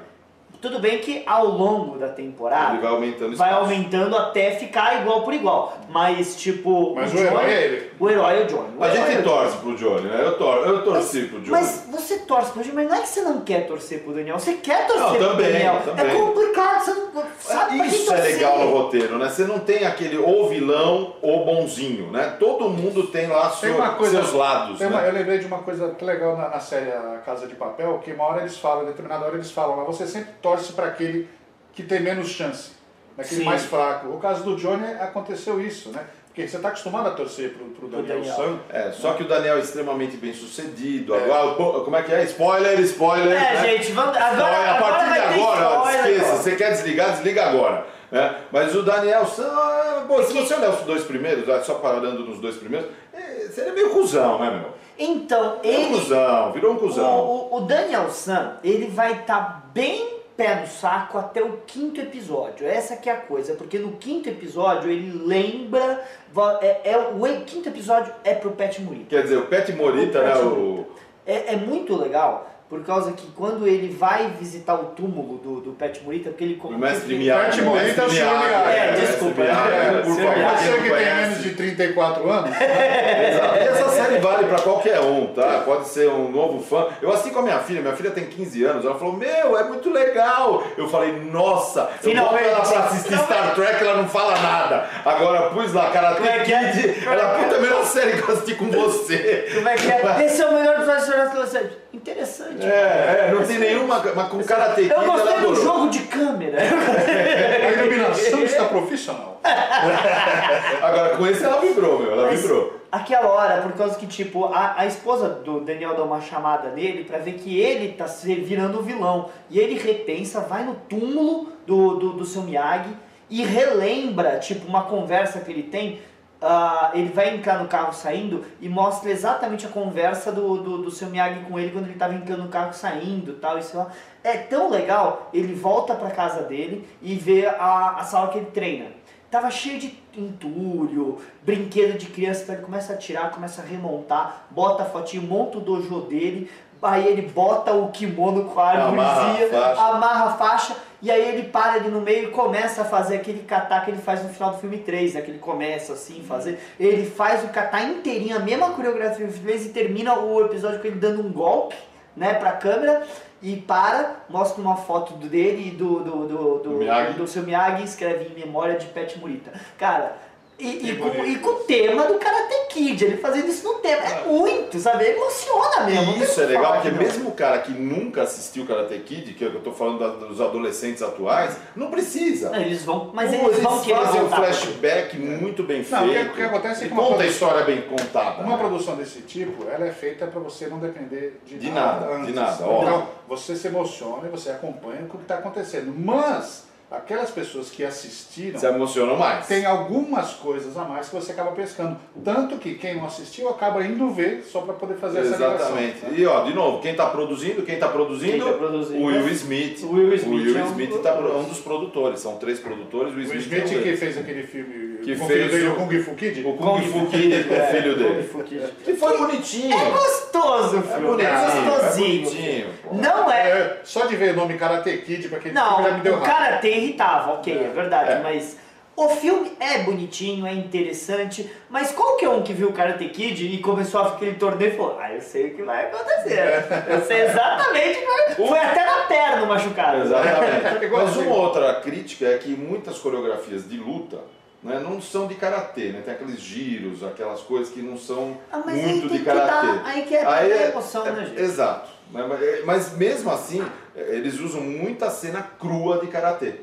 Tudo 0.64 0.80
bem 0.80 1.00
que 1.00 1.24
ao 1.28 1.46
longo 1.46 1.98
da 2.00 2.08
temporada 2.08 2.72
Ele 2.74 2.82
vai 2.82 2.92
aumentando 2.92 3.36
vai 3.36 3.52
aumentando 3.52 4.16
até 4.18 4.52
ficar 4.52 5.02
igual 5.02 5.22
por 5.24 5.34
igual. 5.34 5.78
Mas, 5.90 6.38
tipo, 6.38 6.96
Mas 6.96 7.12
o 7.14 7.18
Johnny, 7.18 7.28
herói 7.28 7.52
é 7.54 7.62
ele. 7.66 7.92
O 8.00 8.10
herói 8.10 8.40
é 8.40 8.44
o 8.44 8.48
Johnny. 8.48 8.78
O 8.78 8.84
A 8.84 8.88
é 8.88 8.92
gente 8.96 9.20
o 9.20 9.24
torce 9.24 9.58
pro 9.58 9.76
Johnny, 9.76 10.08
né? 10.08 10.22
Eu, 10.24 10.38
tor 10.38 10.66
eu 10.66 10.84
torci 10.86 11.20
Mas, 11.20 11.30
pro 11.30 11.40
Johnny. 11.42 11.52
mas 11.52 11.86
você 11.92 12.20
torce 12.20 12.52
pro 12.52 12.62
Johnny, 12.64 12.76
mas 12.76 12.88
não 12.90 12.96
é 12.96 13.02
que 13.02 13.08
você 13.10 13.22
não 13.22 13.42
quer 13.42 13.68
torcer 13.68 14.00
pro 14.04 14.14
Daniel. 14.14 14.40
Você 14.40 14.54
quer 14.54 14.88
torcer 14.88 15.04
Não, 15.04 15.16
pro 15.18 15.28
também, 15.32 15.52
Daniel. 15.52 15.82
também. 15.84 16.06
É 16.06 16.16
complicado, 16.16 16.80
você 16.86 16.94
não 16.94 17.24
sabe 17.40 17.78
pra 17.78 17.86
quem 17.86 17.86
Isso 17.88 18.14
é 18.14 18.22
legal 18.22 18.60
no 18.60 18.72
roteiro, 18.72 19.18
né? 19.18 19.28
Você 19.30 19.44
não 19.44 19.60
tem 19.60 19.86
aquele 19.86 20.18
ou 20.18 20.48
vilão 20.48 21.14
ou 21.22 21.44
bonzinho, 21.46 22.10
né? 22.10 22.38
Todo 22.40 22.70
mundo 22.70 23.08
tem 23.08 23.28
lá 23.28 23.50
Tem 23.50 23.70
seu- 23.70 23.76
uma 23.76 23.96
coisa- 23.96 24.22
seus 24.22 24.34
lados, 24.34 24.78
Tem 24.80 24.88
uma- 24.88 25.02
né? 25.02 25.10
eu 25.10 25.14
lembrei 25.14 25.40
de 25.40 25.46
uma 25.46 25.60
coisa 25.60 25.90
que 25.90 26.06
legal 26.06 26.38
na, 26.38 26.48
na 26.48 26.60
série 26.62 26.90
A 26.90 27.22
Casa 27.26 27.48
de 27.48 27.56
Papel, 27.56 28.00
que 28.04 28.14
uma 28.14 28.24
hora 28.24 28.40
eles 28.42 28.58
falam, 28.58 28.84
em 28.84 28.88
determinada 28.88 29.26
hora 29.26 29.36
eles 29.36 29.52
falam, 29.52 29.76
mas 29.76 29.86
você 29.86 30.08
sempre 30.08 30.30
torce 30.42 30.53
para 30.74 30.88
aquele 30.88 31.28
que 31.74 31.84
tem 31.84 32.00
menos 32.00 32.30
chance, 32.30 32.72
naquele 33.18 33.42
Sim. 33.42 33.46
mais 33.46 33.64
fraco. 33.66 34.08
O 34.10 34.20
caso 34.20 34.44
do 34.44 34.56
Johnny 34.56 34.86
aconteceu 35.00 35.60
isso, 35.60 35.90
né? 35.90 36.04
Porque 36.28 36.48
você 36.48 36.56
está 36.56 36.70
acostumado 36.70 37.08
a 37.10 37.12
torcer 37.12 37.54
pro, 37.54 37.66
pro 37.66 37.88
Daniel, 37.88 38.18
Daniel. 38.22 38.36
San. 38.36 38.60
É, 38.70 38.92
só 38.92 39.14
que 39.14 39.22
o 39.24 39.28
Daniel 39.28 39.58
é 39.58 39.60
extremamente 39.60 40.18
bem 40.18 40.34
sucedido. 40.34 41.14
É. 41.14 41.24
Agora, 41.24 41.56
como 41.84 41.96
é 41.96 42.02
que 42.02 42.12
é? 42.12 42.24
Spoiler, 42.24 42.80
spoiler. 42.82 43.34
É, 43.38 43.54
né? 43.54 43.62
gente, 43.78 43.92
vamos, 43.92 44.18
agora, 44.18 44.32
Spoiler. 44.34 44.70
a 44.70 44.76
agora 44.78 44.94
partir 44.94 45.14
de 45.14 45.20
agora, 45.42 45.70
ó, 45.70 45.78
spoiler, 45.90 46.12
esqueça. 46.12 46.34
ó. 46.34 46.38
Você 46.38 46.56
quer 46.56 46.72
desligar, 46.72 47.12
desliga 47.12 47.46
agora. 47.46 47.86
né? 48.12 48.36
Mas 48.52 48.76
o 48.76 48.82
Daniel, 48.82 49.26
San- 49.28 50.06
pô, 50.08 50.24
se 50.24 50.34
você 50.34 50.56
olhar 50.56 50.72
os 50.72 50.82
dois 50.82 51.04
primeiros, 51.04 51.48
ó, 51.48 51.62
só 51.62 51.76
parando 51.76 52.26
nos 52.26 52.40
dois 52.40 52.56
primeiros, 52.56 52.90
é, 53.14 53.48
seria 53.52 53.74
meio 53.74 53.92
cuzão, 53.92 54.40
né, 54.40 54.50
meu? 54.60 54.74
Então, 54.98 55.60
Virou 55.62 55.78
um 55.80 55.84
ele... 55.86 56.00
cuzão, 56.00 56.52
virou 56.52 56.74
um 56.74 56.78
cuzão. 56.78 57.20
O, 57.20 57.54
o, 57.54 57.58
o 57.58 57.62
Daniel 57.62 58.10
San, 58.10 58.58
ele 58.64 58.88
vai 58.88 59.20
estar 59.22 59.70
bem 59.74 60.13
pé 60.36 60.62
no 60.62 60.68
saco 60.68 61.18
até 61.18 61.44
o 61.44 61.60
quinto 61.66 62.02
episódio. 62.02 62.68
Essa 62.68 62.96
que 62.96 63.10
é 63.10 63.14
a 63.14 63.18
coisa, 63.18 63.54
porque 63.54 63.78
no 63.80 63.94
quinto 63.94 64.30
episódio 64.30 64.90
ele 64.90 65.12
lembra... 65.26 66.04
É, 66.62 66.92
é, 66.92 66.98
o 66.98 67.46
quinto 67.46 67.70
episódio 67.70 68.14
é 68.24 68.34
pro 68.34 68.52
Pet 68.52 68.82
Morita. 68.82 69.06
Quer 69.10 69.24
dizer, 69.24 69.38
o 69.38 69.46
Pet 69.46 69.72
Morita, 69.74 70.20
O 70.20 70.24
né? 70.24 70.34
Pet 70.34 70.46
O... 70.46 70.86
É, 71.26 71.54
é 71.54 71.56
muito 71.56 71.96
legal, 71.96 72.53
por 72.74 72.84
causa 72.84 73.12
que 73.12 73.28
quando 73.34 73.68
ele 73.68 73.94
vai 73.94 74.32
visitar 74.40 74.74
o 74.74 74.86
túmulo 74.86 75.38
do, 75.38 75.62
do 75.62 75.72
Pet 75.74 76.04
Morita, 76.04 76.32
porque 76.32 76.44
ele... 76.44 76.60
O 76.64 76.72
mestre 76.72 77.16
Miyagi. 77.16 77.58
Pet 77.58 77.62
o 77.62 77.66
Morita 77.66 78.02
é 78.02 78.06
o 78.06 78.10
senhor 78.10 78.40
Miyagi, 78.40 78.48
Miyagi. 78.48 78.80
É, 78.80 79.06
desculpa, 79.06 79.42
é, 79.44 80.02
Você 80.02 80.74
que 80.74 80.90
tem 80.90 81.16
menos 81.16 81.44
de 81.44 81.50
34 81.52 82.32
anos, 82.32 82.50
Exato. 82.50 83.56
E 83.56 83.60
essa 83.60 83.90
série 83.90 84.18
vale 84.18 84.48
pra 84.48 84.60
qualquer 84.60 85.00
um, 85.02 85.28
tá? 85.28 85.62
Pode 85.64 85.88
ser 85.88 86.10
um 86.10 86.32
novo 86.32 86.64
fã. 86.64 86.88
Eu 87.00 87.12
assisti 87.12 87.30
com 87.30 87.42
a 87.42 87.44
minha 87.44 87.60
filha, 87.60 87.80
minha 87.80 87.96
filha 87.96 88.10
tem 88.10 88.26
15 88.26 88.64
anos, 88.64 88.86
ela 88.86 88.98
falou, 88.98 89.18
meu, 89.18 89.56
é 89.56 89.64
muito 89.66 89.92
legal. 89.92 90.64
Eu 90.76 90.90
falei, 90.90 91.12
nossa, 91.32 91.82
eu 91.82 91.86
boto 91.86 92.00
Finalmente. 92.02 92.44
ela 92.44 92.62
pra 92.62 92.80
assistir 92.86 93.18
Star 93.20 93.54
Trek, 93.54 93.84
ela 93.84 94.02
não 94.02 94.10
fala 94.10 94.36
nada. 94.40 94.90
Agora 95.06 95.52
pus 95.52 95.72
lá, 95.74 95.92
Karate 95.92 96.16
Como 96.16 96.28
é 96.28 96.40
que 96.40 96.52
é? 96.52 97.04
Ela, 97.06 97.36
puta, 97.38 97.56
a 97.56 97.60
melhor 97.60 97.86
série 97.86 98.20
que 98.20 98.28
eu 98.28 98.34
assisti 98.34 98.56
com 98.56 98.66
você. 98.72 99.52
Como 99.54 99.70
é 99.70 99.76
que 99.76 99.92
é? 99.92 100.26
Esse 100.26 100.42
é 100.42 100.48
o 100.48 100.54
melhor 100.56 100.78
episódio 100.78 101.06
de 101.06 101.14
Adolescente. 101.14 101.83
Interessante. 102.04 102.66
É, 102.66 103.30
é, 103.30 103.32
não 103.34 103.46
tem 103.46 103.58
nenhuma, 103.60 104.04
mas 104.14 104.28
com 104.28 104.44
Karate 104.44 104.82
Kid 104.82 104.90
Eu 104.90 104.98
ela 104.98 105.06
gostei 105.06 105.32
do 105.32 105.38
adorou. 105.40 105.56
jogo 105.64 105.90
de 105.90 106.00
câmera. 106.00 106.58
a 106.62 107.72
iluminação 107.72 108.44
está 108.44 108.66
profissional. 108.66 109.40
Agora 110.82 111.16
com 111.16 111.26
esse 111.26 111.46
ela 111.46 111.62
vibrou, 111.62 112.00
meu, 112.00 112.12
ela 112.12 112.28
Mas 112.28 112.42
vibrou. 112.42 112.82
Aquela 112.92 113.30
hora, 113.30 113.62
por 113.62 113.72
causa 113.72 113.96
que, 113.96 114.06
tipo, 114.06 114.46
a, 114.54 114.82
a 114.82 114.86
esposa 114.86 115.30
do 115.30 115.62
Daniel 115.62 115.96
dá 115.96 116.04
uma 116.04 116.20
chamada 116.20 116.72
nele 116.72 117.06
pra 117.06 117.20
ver 117.20 117.36
que 117.36 117.58
ele 117.58 117.94
tá 117.94 118.06
se 118.06 118.36
virando 118.36 118.80
o 118.80 118.84
vilão. 118.84 119.30
E 119.50 119.58
ele 119.58 119.80
repensa, 119.80 120.42
vai 120.42 120.66
no 120.66 120.76
túmulo 120.76 121.54
do, 121.66 121.96
do, 121.96 122.14
do 122.14 122.26
seu 122.26 122.42
Miyagi 122.42 122.94
e 123.30 123.44
relembra, 123.46 124.40
tipo, 124.40 124.68
uma 124.68 124.84
conversa 124.84 125.40
que 125.40 125.50
ele 125.50 125.64
tem. 125.64 126.02
Ah, 126.44 126.92
ele 126.94 127.10
vai 127.10 127.34
entrar 127.36 127.60
no 127.60 127.70
carro 127.70 127.94
saindo 127.94 128.46
e 128.60 128.68
mostra 128.68 129.10
exatamente 129.10 129.66
a 129.66 129.70
conversa 129.70 130.32
do, 130.32 130.58
do, 130.58 130.78
do 130.80 130.92
seu 130.92 131.10
Miyagi 131.10 131.40
com 131.46 131.58
ele 131.58 131.72
quando 131.72 131.86
ele 131.86 131.98
tava 131.98 132.14
entrando 132.14 132.44
no 132.44 132.50
carro 132.50 132.74
saindo 132.74 133.34
tal, 133.36 133.58
e 133.58 133.64
sei 133.64 133.80
lá. 133.80 133.88
É 134.24 134.38
tão 134.38 134.70
legal, 134.70 135.30
ele 135.34 135.54
volta 135.54 135.96
pra 135.96 136.12
casa 136.12 136.44
dele 136.44 136.88
e 137.02 137.16
vê 137.16 137.46
a, 137.46 137.96
a 137.98 138.04
sala 138.04 138.28
que 138.28 138.38
ele 138.38 138.48
treina. 138.48 138.88
tava 139.32 139.50
cheio 139.50 139.80
de 139.80 139.98
entulho, 140.16 141.18
brinquedo 141.44 141.98
de 141.98 142.08
criança, 142.08 142.44
então 142.44 142.56
ele 142.56 142.64
começa 142.64 142.94
a 142.94 142.98
tirar, 142.98 143.32
começa 143.32 143.62
a 143.62 143.66
remontar, 143.66 144.46
bota 144.52 144.84
a 144.84 144.86
fotinho, 144.86 145.24
monta 145.24 145.58
o 145.58 145.62
dojo 145.62 146.02
dele, 146.02 146.52
aí 146.82 147.08
ele 147.08 147.24
bota 147.24 147.74
o 147.74 147.90
kimono 147.90 148.46
com 148.46 148.60
a 148.60 148.72
Amarra 148.72 149.12
a 149.12 149.26
árvorezinha, 149.26 149.50
faixa. 149.50 149.82
amarra 149.82 150.26
a 150.26 150.34
faixa, 150.34 150.76
e 151.04 151.12
aí 151.12 151.36
ele 151.36 151.50
para 151.50 151.74
ali 151.74 151.90
no 151.90 152.00
meio 152.00 152.30
e 152.30 152.32
começa 152.32 152.84
a 152.84 152.86
fazer 152.86 153.18
aquele 153.18 153.44
kata 153.44 153.82
que 153.82 153.92
ele 153.92 154.02
faz 154.02 154.24
no 154.24 154.30
final 154.30 154.52
do 154.52 154.60
filme 154.60 154.78
3, 154.78 155.16
né? 155.16 155.22
Que 155.22 155.32
ele 155.32 155.40
começa 155.40 155.92
assim, 155.92 156.24
fazer. 156.24 156.58
Ele 156.80 157.06
faz 157.06 157.44
o 157.44 157.50
kata 157.50 157.82
inteirinho, 157.82 158.38
a 158.38 158.40
mesma 158.40 158.70
coreografia 158.70 159.28
do 159.28 159.34
filme 159.34 159.50
3 159.50 159.66
e 159.66 159.70
termina 159.70 160.18
o 160.18 160.46
episódio 160.46 160.80
com 160.80 160.88
ele 160.88 160.96
dando 160.96 161.20
um 161.20 161.30
golpe, 161.30 161.76
né, 162.16 162.36
pra 162.36 162.54
câmera. 162.54 163.04
E 163.42 163.58
para, 163.58 164.24
mostra 164.30 164.62
uma 164.62 164.78
foto 164.78 165.16
do 165.16 165.28
dele 165.28 165.68
e 165.68 165.72
do, 165.72 166.00
do, 166.00 166.26
do, 166.26 166.60
do, 166.60 166.70
Miyagi. 166.70 167.14
do 167.18 167.28
seu 167.28 167.44
Miyagi 167.44 167.82
e 167.82 167.86
escreve 167.86 168.32
em 168.34 168.40
memória 168.40 168.76
de 168.76 168.86
Pet 168.86 169.20
Murita. 169.20 169.52
Cara, 169.78 170.16
e, 170.60 170.90
e, 170.92 170.96
com, 170.98 171.26
e 171.26 171.36
com 171.40 171.50
o 171.50 171.56
tema 171.66 172.06
do 172.06 172.16
Karate 172.16 172.54
Kid, 172.70 173.04
ele 173.06 173.18
fazendo 173.18 173.48
isso 173.50 173.64
no 173.64 173.76
tema. 173.76 174.02
É 174.04 174.24
muito, 174.26 174.80
sabe? 174.80 175.06
Emociona 175.06 175.82
mesmo. 175.86 176.14
E 176.18 176.24
isso 176.24 176.42
é 176.42 176.46
legal, 176.46 176.74
porque 176.74 176.90
que 176.90 176.96
não. 176.96 177.04
mesmo 177.04 177.30
o 177.30 177.32
cara 177.34 177.60
que 177.60 177.72
nunca 177.72 178.24
assistiu 178.24 178.66
Karate 178.66 178.98
Kid, 179.00 179.34
que 179.34 179.44
eu 179.44 179.60
tô 179.62 179.72
falando 179.72 180.00
da- 180.00 180.26
dos 180.28 180.40
adolescentes 180.40 181.02
atuais, 181.02 181.58
não 181.76 181.90
precisa. 181.92 182.50
Não, 182.52 182.60
Eles 182.62 182.84
vão, 182.84 183.12
mas 183.14 183.36
Pô, 183.36 183.48
eles 183.48 183.60
vão 183.60 183.82
querer 183.82 184.00
fazem 184.00 184.22
um 184.22 184.30
flashback 184.30 185.18
muito 185.18 185.64
bem 185.64 185.86
Não, 185.90 186.08
feito. 186.08 186.32
o 186.32 186.34
que 186.36 186.42
acontece 186.42 186.84
é 186.84 186.86
E 186.88 186.90
que 186.90 186.96
conta 186.96 187.24
a 187.24 187.28
história 187.28 187.64
bem 187.66 187.82
contada. 187.82 188.42
Uma 188.44 188.56
né? 188.56 188.58
produção 188.58 188.96
desse 188.96 189.22
tipo, 189.22 189.68
ela 189.70 189.86
é 189.86 189.92
feita 189.92 190.28
para 190.28 190.40
você 190.40 190.68
não 190.68 190.80
depender 190.80 191.40
de, 191.46 191.58
De 191.58 191.70
nada, 191.72 192.08
de 192.08 192.14
antes. 192.14 192.36
nada, 192.36 192.66
ó. 192.68 192.82
Então, 192.84 193.08
você 193.28 193.56
se 193.56 193.68
emociona 193.68 194.28
e 194.28 194.30
você 194.30 194.50
acompanha 194.52 195.02
o 195.04 195.10
que 195.10 195.18
está 195.18 195.36
acontecendo. 195.36 195.94
Mas, 195.96 196.66
aquelas 196.94 197.32
pessoas 197.32 197.70
que 197.70 197.84
assistiram, 197.84 198.60
Se 198.60 198.66
emocionam 198.68 199.18
mais. 199.18 199.48
tem 199.48 199.66
algumas 199.66 200.34
coisas 200.34 200.78
a 200.78 200.84
mais 200.84 201.10
que 201.10 201.16
você 201.16 201.32
acaba 201.32 201.52
pescando. 201.52 201.98
Tanto 202.24 202.58
que 202.58 202.76
quem 202.76 202.96
não 202.98 203.06
assistiu 203.06 203.50
acaba 203.50 203.84
indo 203.86 204.10
ver 204.12 204.44
só 204.44 204.62
para 204.62 204.74
poder 204.76 204.96
fazer 204.96 205.20
essa 205.20 205.36
Exatamente. 205.36 206.06
né? 206.06 206.14
E 206.16 206.26
ó, 206.26 206.44
de 206.44 206.54
novo, 206.54 206.82
quem 206.82 206.96
tá 206.96 207.08
produzindo, 207.08 207.64
quem 207.64 207.80
tá 207.80 207.88
produzindo? 207.90 208.32
Quem 208.32 208.42
tá 208.42 208.54
produzindo? 208.58 209.00
O 209.02 209.06
Will 209.08 209.28
Smith. 209.30 209.84
O 209.84 209.92
Will 209.94 210.14
Smith 210.14 210.28
O 210.28 210.36
Will 210.48 210.58
é 210.60 210.64
um- 210.64 210.68
Smith 210.68 211.02
tá 211.02 211.10
é 211.10 211.38
um 211.38 211.44
dos 211.46 211.60
produtores, 211.60 212.20
são 212.20 212.38
três 212.38 212.60
produtores, 212.60 213.14
o 213.14 213.18
Will 213.18 213.26
O 213.26 213.34
Smith, 213.38 213.42
Smith 213.66 213.74
é 213.74 213.80
um 213.80 213.84
que 213.84 213.98
fez 213.98 214.18
aquele 214.18 214.44
filme 214.44 214.93
Que 215.04 215.12
o 215.14 215.18
fez 215.18 215.28
filho 215.30 215.50
dele, 215.52 215.68
o- 215.68 215.72
o 215.72 215.76
Kung 215.76 216.00
Fu 216.04 216.16
Kid. 216.16 216.46
O 216.48 216.54
Kung 216.54 216.82
Fu 216.82 217.06
Kid 217.08 217.44
com 217.44 217.54
o 217.54 217.58
É, 217.58 217.68
filho 217.68 217.94
Kung 217.96 218.04
dele. 218.04 218.24
Fu 218.24 218.40
Kid. 218.44 218.74
E 218.88 218.94
foi 218.96 219.18
bonitinho. 219.18 219.74
É 219.78 219.90
gostoso, 219.92 220.78
É 220.78 220.82
filho. 220.82 221.08
bonitinho, 221.08 221.30
É 221.30 221.34
é 221.58 221.70
gostosinho. 221.70 222.24
bonitinho. 222.24 222.68
pô. 222.84 222.96
Não 222.96 223.32
é. 223.32 223.50
É, 223.50 223.78
só 223.84 224.06
de 224.06 224.16
ver 224.16 224.34
o 224.34 224.36
nome 224.38 224.54
Karate 224.56 224.98
Kid, 225.00 225.28
pra 225.30 225.38
aquele 225.40 225.54
Não, 225.54 225.76
filme 225.76 225.90
já 225.90 225.96
me 225.98 226.02
deu 226.02 226.14
o 226.14 226.20
raiva. 226.20 226.34
Karate 226.34 226.68
irritava, 226.68 227.34
ok, 227.34 227.54
é, 227.54 227.70
verdade, 227.74 228.12
É. 228.14 228.20
mas 228.22 228.58
o 228.96 229.10
filme 229.10 229.52
é 229.60 229.80
bonitinho, 229.80 230.46
é 230.46 230.54
interessante, 230.54 231.52
mas 231.70 231.92
qualquer 231.92 232.30
um 232.30 232.44
que 232.44 232.54
viu 232.54 232.70
o 232.70 232.74
Karate 232.74 233.10
Kid 233.10 233.44
e 233.48 233.58
começou 233.58 234.02
a 234.02 234.08
aquele 234.10 234.36
torneio 234.36 234.72
e 234.74 234.78
falou, 234.78 235.00
ah, 235.02 235.12
eu 235.12 235.20
sei 235.22 235.48
o 235.48 235.56
que 235.56 235.64
vai 235.64 235.86
acontecer. 235.88 236.64
Eu 236.88 237.02
sei 237.04 237.22
exatamente 237.24 237.98
o 237.98 238.02
que 238.02 238.06
vai... 238.06 238.48
Foi 238.50 238.60
até 238.60 238.86
na 238.86 238.98
perna 239.08 239.46
machucado. 239.48 240.02
Exatamente. 240.04 240.88
Mas 240.92 241.18
uma 241.18 241.36
outra 241.36 241.74
crítica 241.82 242.28
é 242.28 242.38
que 242.38 242.50
muitas 242.52 243.00
coreografias 243.00 243.68
de 243.68 243.78
luta 243.78 244.20
né, 244.64 244.80
não 244.80 245.02
são 245.02 245.28
de 245.28 245.36
karatê, 245.36 245.90
né? 245.92 246.02
Tem 246.06 246.14
aqueles 246.14 246.40
giros, 246.40 247.04
aquelas 247.04 247.42
coisas 247.42 247.74
que 247.74 247.82
não 247.82 247.98
são 247.98 248.38
Ah, 248.52 248.60
muito 248.60 249.10
de 249.10 249.20
dar- 249.20 249.36
karatê. 249.36 249.80
aí 249.86 250.02
que 250.04 250.16
é 250.16 250.26
Aí 250.26 250.52
a 250.54 250.70
emoção, 250.70 251.04
né, 251.06 251.26
gente? 251.26 251.42
Exato. 251.42 251.90
Né, 252.12 252.26
mas- 252.64 252.94
é, 252.94 252.98
mesmo 252.98 253.30
assim, 253.32 253.66
é, 253.96 254.16
eles 254.16 254.40
usam 254.40 254.62
muita 254.62 255.10
cena 255.10 255.42
crua 255.60 256.00
de 256.00 256.08
karatê. 256.08 256.56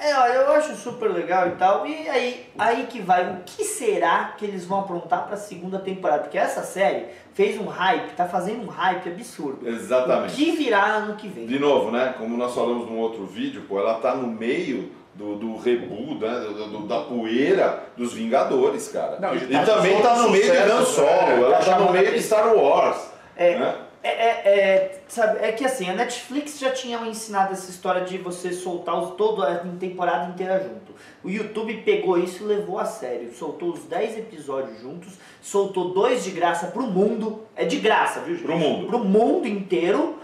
É, 0.00 0.10
é, 0.10 0.36
eu 0.36 0.52
acho 0.52 0.74
super 0.76 1.10
legal 1.10 1.48
e 1.48 1.52
tal. 1.52 1.86
E 1.86 2.08
aí, 2.08 2.46
aí 2.58 2.86
que 2.86 3.00
vai, 3.00 3.24
o 3.32 3.36
que 3.46 3.64
será 3.64 4.34
que 4.36 4.44
eles 4.44 4.64
vão 4.66 4.80
aprontar 4.80 5.26
pra 5.26 5.36
segunda 5.36 5.78
temporada? 5.78 6.24
Porque 6.24 6.36
essa 6.36 6.62
série 6.62 7.06
fez 7.34 7.58
um 7.58 7.66
hype, 7.66 8.10
tá 8.14 8.26
fazendo 8.28 8.64
um 8.64 8.66
hype 8.68 9.08
absurdo. 9.08 9.66
Exatamente. 9.66 10.32
O 10.34 10.36
que 10.36 10.50
virá 10.52 10.84
ano 10.84 11.14
que 11.16 11.26
vem? 11.28 11.46
De 11.46 11.58
novo, 11.58 11.90
né? 11.90 12.14
Como 12.18 12.36
nós 12.36 12.54
falamos 12.54 12.86
num 12.90 12.98
outro 12.98 13.24
vídeo, 13.24 13.62
pô, 13.68 13.78
ela 13.78 13.94
tá 13.94 14.14
no 14.14 14.26
meio 14.26 14.92
do, 15.14 15.36
do 15.36 15.56
rebu, 15.58 16.14
né? 16.18 16.40
do- 16.40 16.66
do- 16.68 16.86
da 16.86 17.00
poeira 17.00 17.84
dos 17.96 18.12
Vingadores, 18.14 18.88
cara. 18.88 19.18
Não, 19.20 19.34
e 19.34 19.40
tá 19.48 19.64
também 19.64 19.96
com 19.96 20.02
tá 20.02 20.16
no 20.16 20.30
meio 20.30 20.44
de 20.50 20.56
Han 20.58 20.84
Solo, 20.84 21.06
né? 21.06 21.36
ela 21.42 21.58
Tá 21.58 21.64
tá 21.64 21.78
no 21.80 21.92
meio 21.92 22.12
de. 22.12 22.22
Star 22.22 22.54
Wars. 22.56 22.96
É, 23.36 23.58
né? 23.58 23.74
É, 24.04 24.08
é, 24.08 24.28
é, 24.28 25.00
sabe, 25.06 25.38
é 25.46 25.52
que 25.52 25.64
assim, 25.64 25.88
a 25.88 25.92
Netflix 25.94 26.58
já 26.58 26.72
tinha 26.72 26.98
ensinado 27.06 27.52
essa 27.52 27.70
história 27.70 28.00
de 28.04 28.18
você 28.18 28.52
soltar 28.52 29.00
os, 29.00 29.14
todo 29.14 29.44
a 29.44 29.54
temporada 29.78 30.28
inteira 30.30 30.58
junto. 30.60 30.92
O 31.22 31.30
YouTube 31.30 31.72
pegou 31.84 32.18
isso 32.18 32.42
e 32.42 32.46
levou 32.46 32.80
a 32.80 32.84
sério. 32.84 33.32
Soltou 33.32 33.68
os 33.70 33.84
10 33.84 34.18
episódios 34.18 34.80
juntos, 34.80 35.12
soltou 35.40 35.90
dois 35.94 36.24
de 36.24 36.32
graça 36.32 36.66
pro 36.68 36.82
mundo. 36.82 37.44
É 37.54 37.64
de 37.64 37.76
graça, 37.78 38.20
viu, 38.20 38.34
gente? 38.34 38.44
Pro 38.44 38.58
mundo. 38.58 38.86
Pro 38.88 38.98
mundo 38.98 39.46
inteiro, 39.46 40.18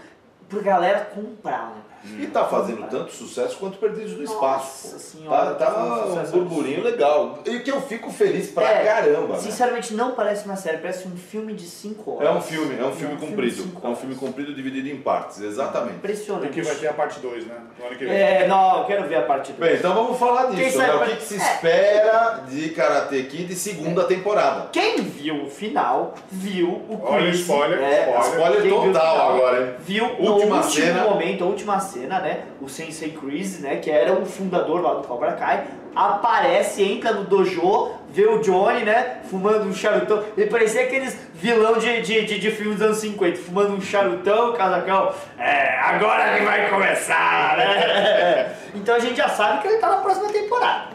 pra 0.49 0.59
galera 0.61 0.99
comprar, 1.15 1.67
né? 1.69 1.81
E 2.05 2.27
tá 2.27 2.45
fazendo 2.45 2.87
tanto 2.89 3.11
sucesso 3.11 3.57
quanto 3.57 3.77
Perdidos 3.77 4.13
no 4.13 4.19
Nossa 4.21 4.33
Espaço. 4.33 4.91
pô. 4.93 4.99
Senhora, 4.99 5.55
tá 5.55 5.65
tá 5.65 5.71
tá 5.71 5.83
um 5.83 6.07
sucesso 6.09 6.31
burburinho 6.33 6.83
legal. 6.83 7.39
E 7.45 7.59
que 7.59 7.71
eu 7.71 7.81
fico 7.81 8.11
feliz 8.11 8.51
pra 8.51 8.63
É, 8.69 8.85
caramba. 8.85 9.33
né? 9.35 9.39
Sinceramente, 9.39 9.93
não 9.93 10.11
parece 10.11 10.45
uma 10.45 10.55
série, 10.55 10.77
parece 10.77 11.07
um 11.07 11.15
filme 11.17 11.53
de 11.53 11.65
5 11.65 12.11
horas. 12.15 12.27
É 12.27 12.31
um 12.31 12.41
filme, 12.41 12.77
é 12.79 12.83
um 12.85 12.91
filme 12.91 13.13
É 13.13 13.15
um 13.15 13.19
filme 13.19 13.27
comprido. 13.27 13.61
cinco 13.63 13.87
É 13.87 13.89
um 13.89 13.95
filme 13.95 14.15
comprido 14.15 14.53
dividido 14.53 14.87
em 14.89 14.97
partes, 15.01 15.41
exatamente. 15.41 15.95
Impressionante. 15.97 16.53
que 16.53 16.61
vai 16.61 16.75
ter 16.75 16.87
a 16.87 16.93
parte 16.93 17.19
2, 17.19 17.45
né? 17.45 17.55
No 17.77 17.85
ano 17.85 17.95
que 17.97 18.05
vem. 18.05 18.13
É, 18.15 18.47
não, 18.47 18.79
eu 18.79 18.85
quero 18.85 19.07
ver 19.07 19.15
a 19.15 19.21
parte 19.23 19.51
2. 19.53 19.69
Bem, 19.69 19.79
então 19.79 19.93
vamos 19.93 20.17
falar 20.17 20.47
disso, 20.51 20.77
né? 20.77 20.93
O 20.93 20.99
que, 21.05 21.15
que 21.17 21.23
se 21.23 21.35
É. 21.35 21.37
espera 21.37 22.43
de 22.47 22.69
Karate 22.69 23.21
Kid 23.23 23.53
segunda 23.55 24.03
temporada? 24.05 24.69
Quem 24.71 24.97
viu 25.01 25.43
o 25.43 25.49
final, 25.49 26.13
viu 26.31 26.69
o 26.69 26.99
Olha 27.03 27.23
o 27.23 27.27
Chris, 27.27 27.39
spoiler, 27.41 27.79
é, 27.81 28.09
spoiler. 28.21 28.29
Spoiler 28.59 28.73
o 28.73 28.85
total 28.85 29.11
final, 29.13 29.35
agora, 29.35 29.61
hein? 29.61 29.73
Viu 29.79 30.05
no 30.05 30.31
Última 30.33 30.55
último 30.57 30.63
cena. 30.63 31.03
momento, 31.03 31.43
a 31.43 31.47
última 31.47 31.79
cena, 31.79 31.88
né? 31.97 32.45
O 32.61 32.69
Sensei 32.69 33.11
Chris, 33.11 33.59
né? 33.59 33.77
Que 33.77 33.89
era 33.89 34.13
o 34.13 34.25
fundador 34.25 34.81
lá 34.81 34.93
do 34.95 35.07
Cobra 35.07 35.33
Kai, 35.33 35.65
aparece, 35.95 36.83
entra 36.83 37.13
no 37.13 37.23
dojo, 37.23 37.91
vê 38.09 38.25
o 38.25 38.39
Johnny, 38.39 38.83
né? 38.83 39.21
Fumando 39.29 39.65
um 39.65 39.73
charutão. 39.73 40.23
Ele 40.37 40.49
parecia 40.49 40.83
aqueles 40.83 41.17
vilão 41.33 41.77
de, 41.77 42.01
de, 42.01 42.25
de, 42.25 42.39
de 42.39 42.51
filmes 42.51 42.77
dos 42.77 42.85
anos 42.85 42.97
50, 42.99 43.37
fumando 43.37 43.73
um 43.73 43.81
charutão, 43.81 44.53
casacão. 44.53 45.13
É, 45.37 45.79
agora 45.79 46.37
que 46.37 46.45
vai 46.45 46.69
começar, 46.69 47.57
né? 47.57 48.55
Então 48.75 48.95
a 48.95 48.99
gente 48.99 49.17
já 49.17 49.27
sabe 49.27 49.61
que 49.61 49.67
ele 49.67 49.77
tá 49.77 49.89
na 49.89 49.97
próxima 49.97 50.29
temporada. 50.29 50.89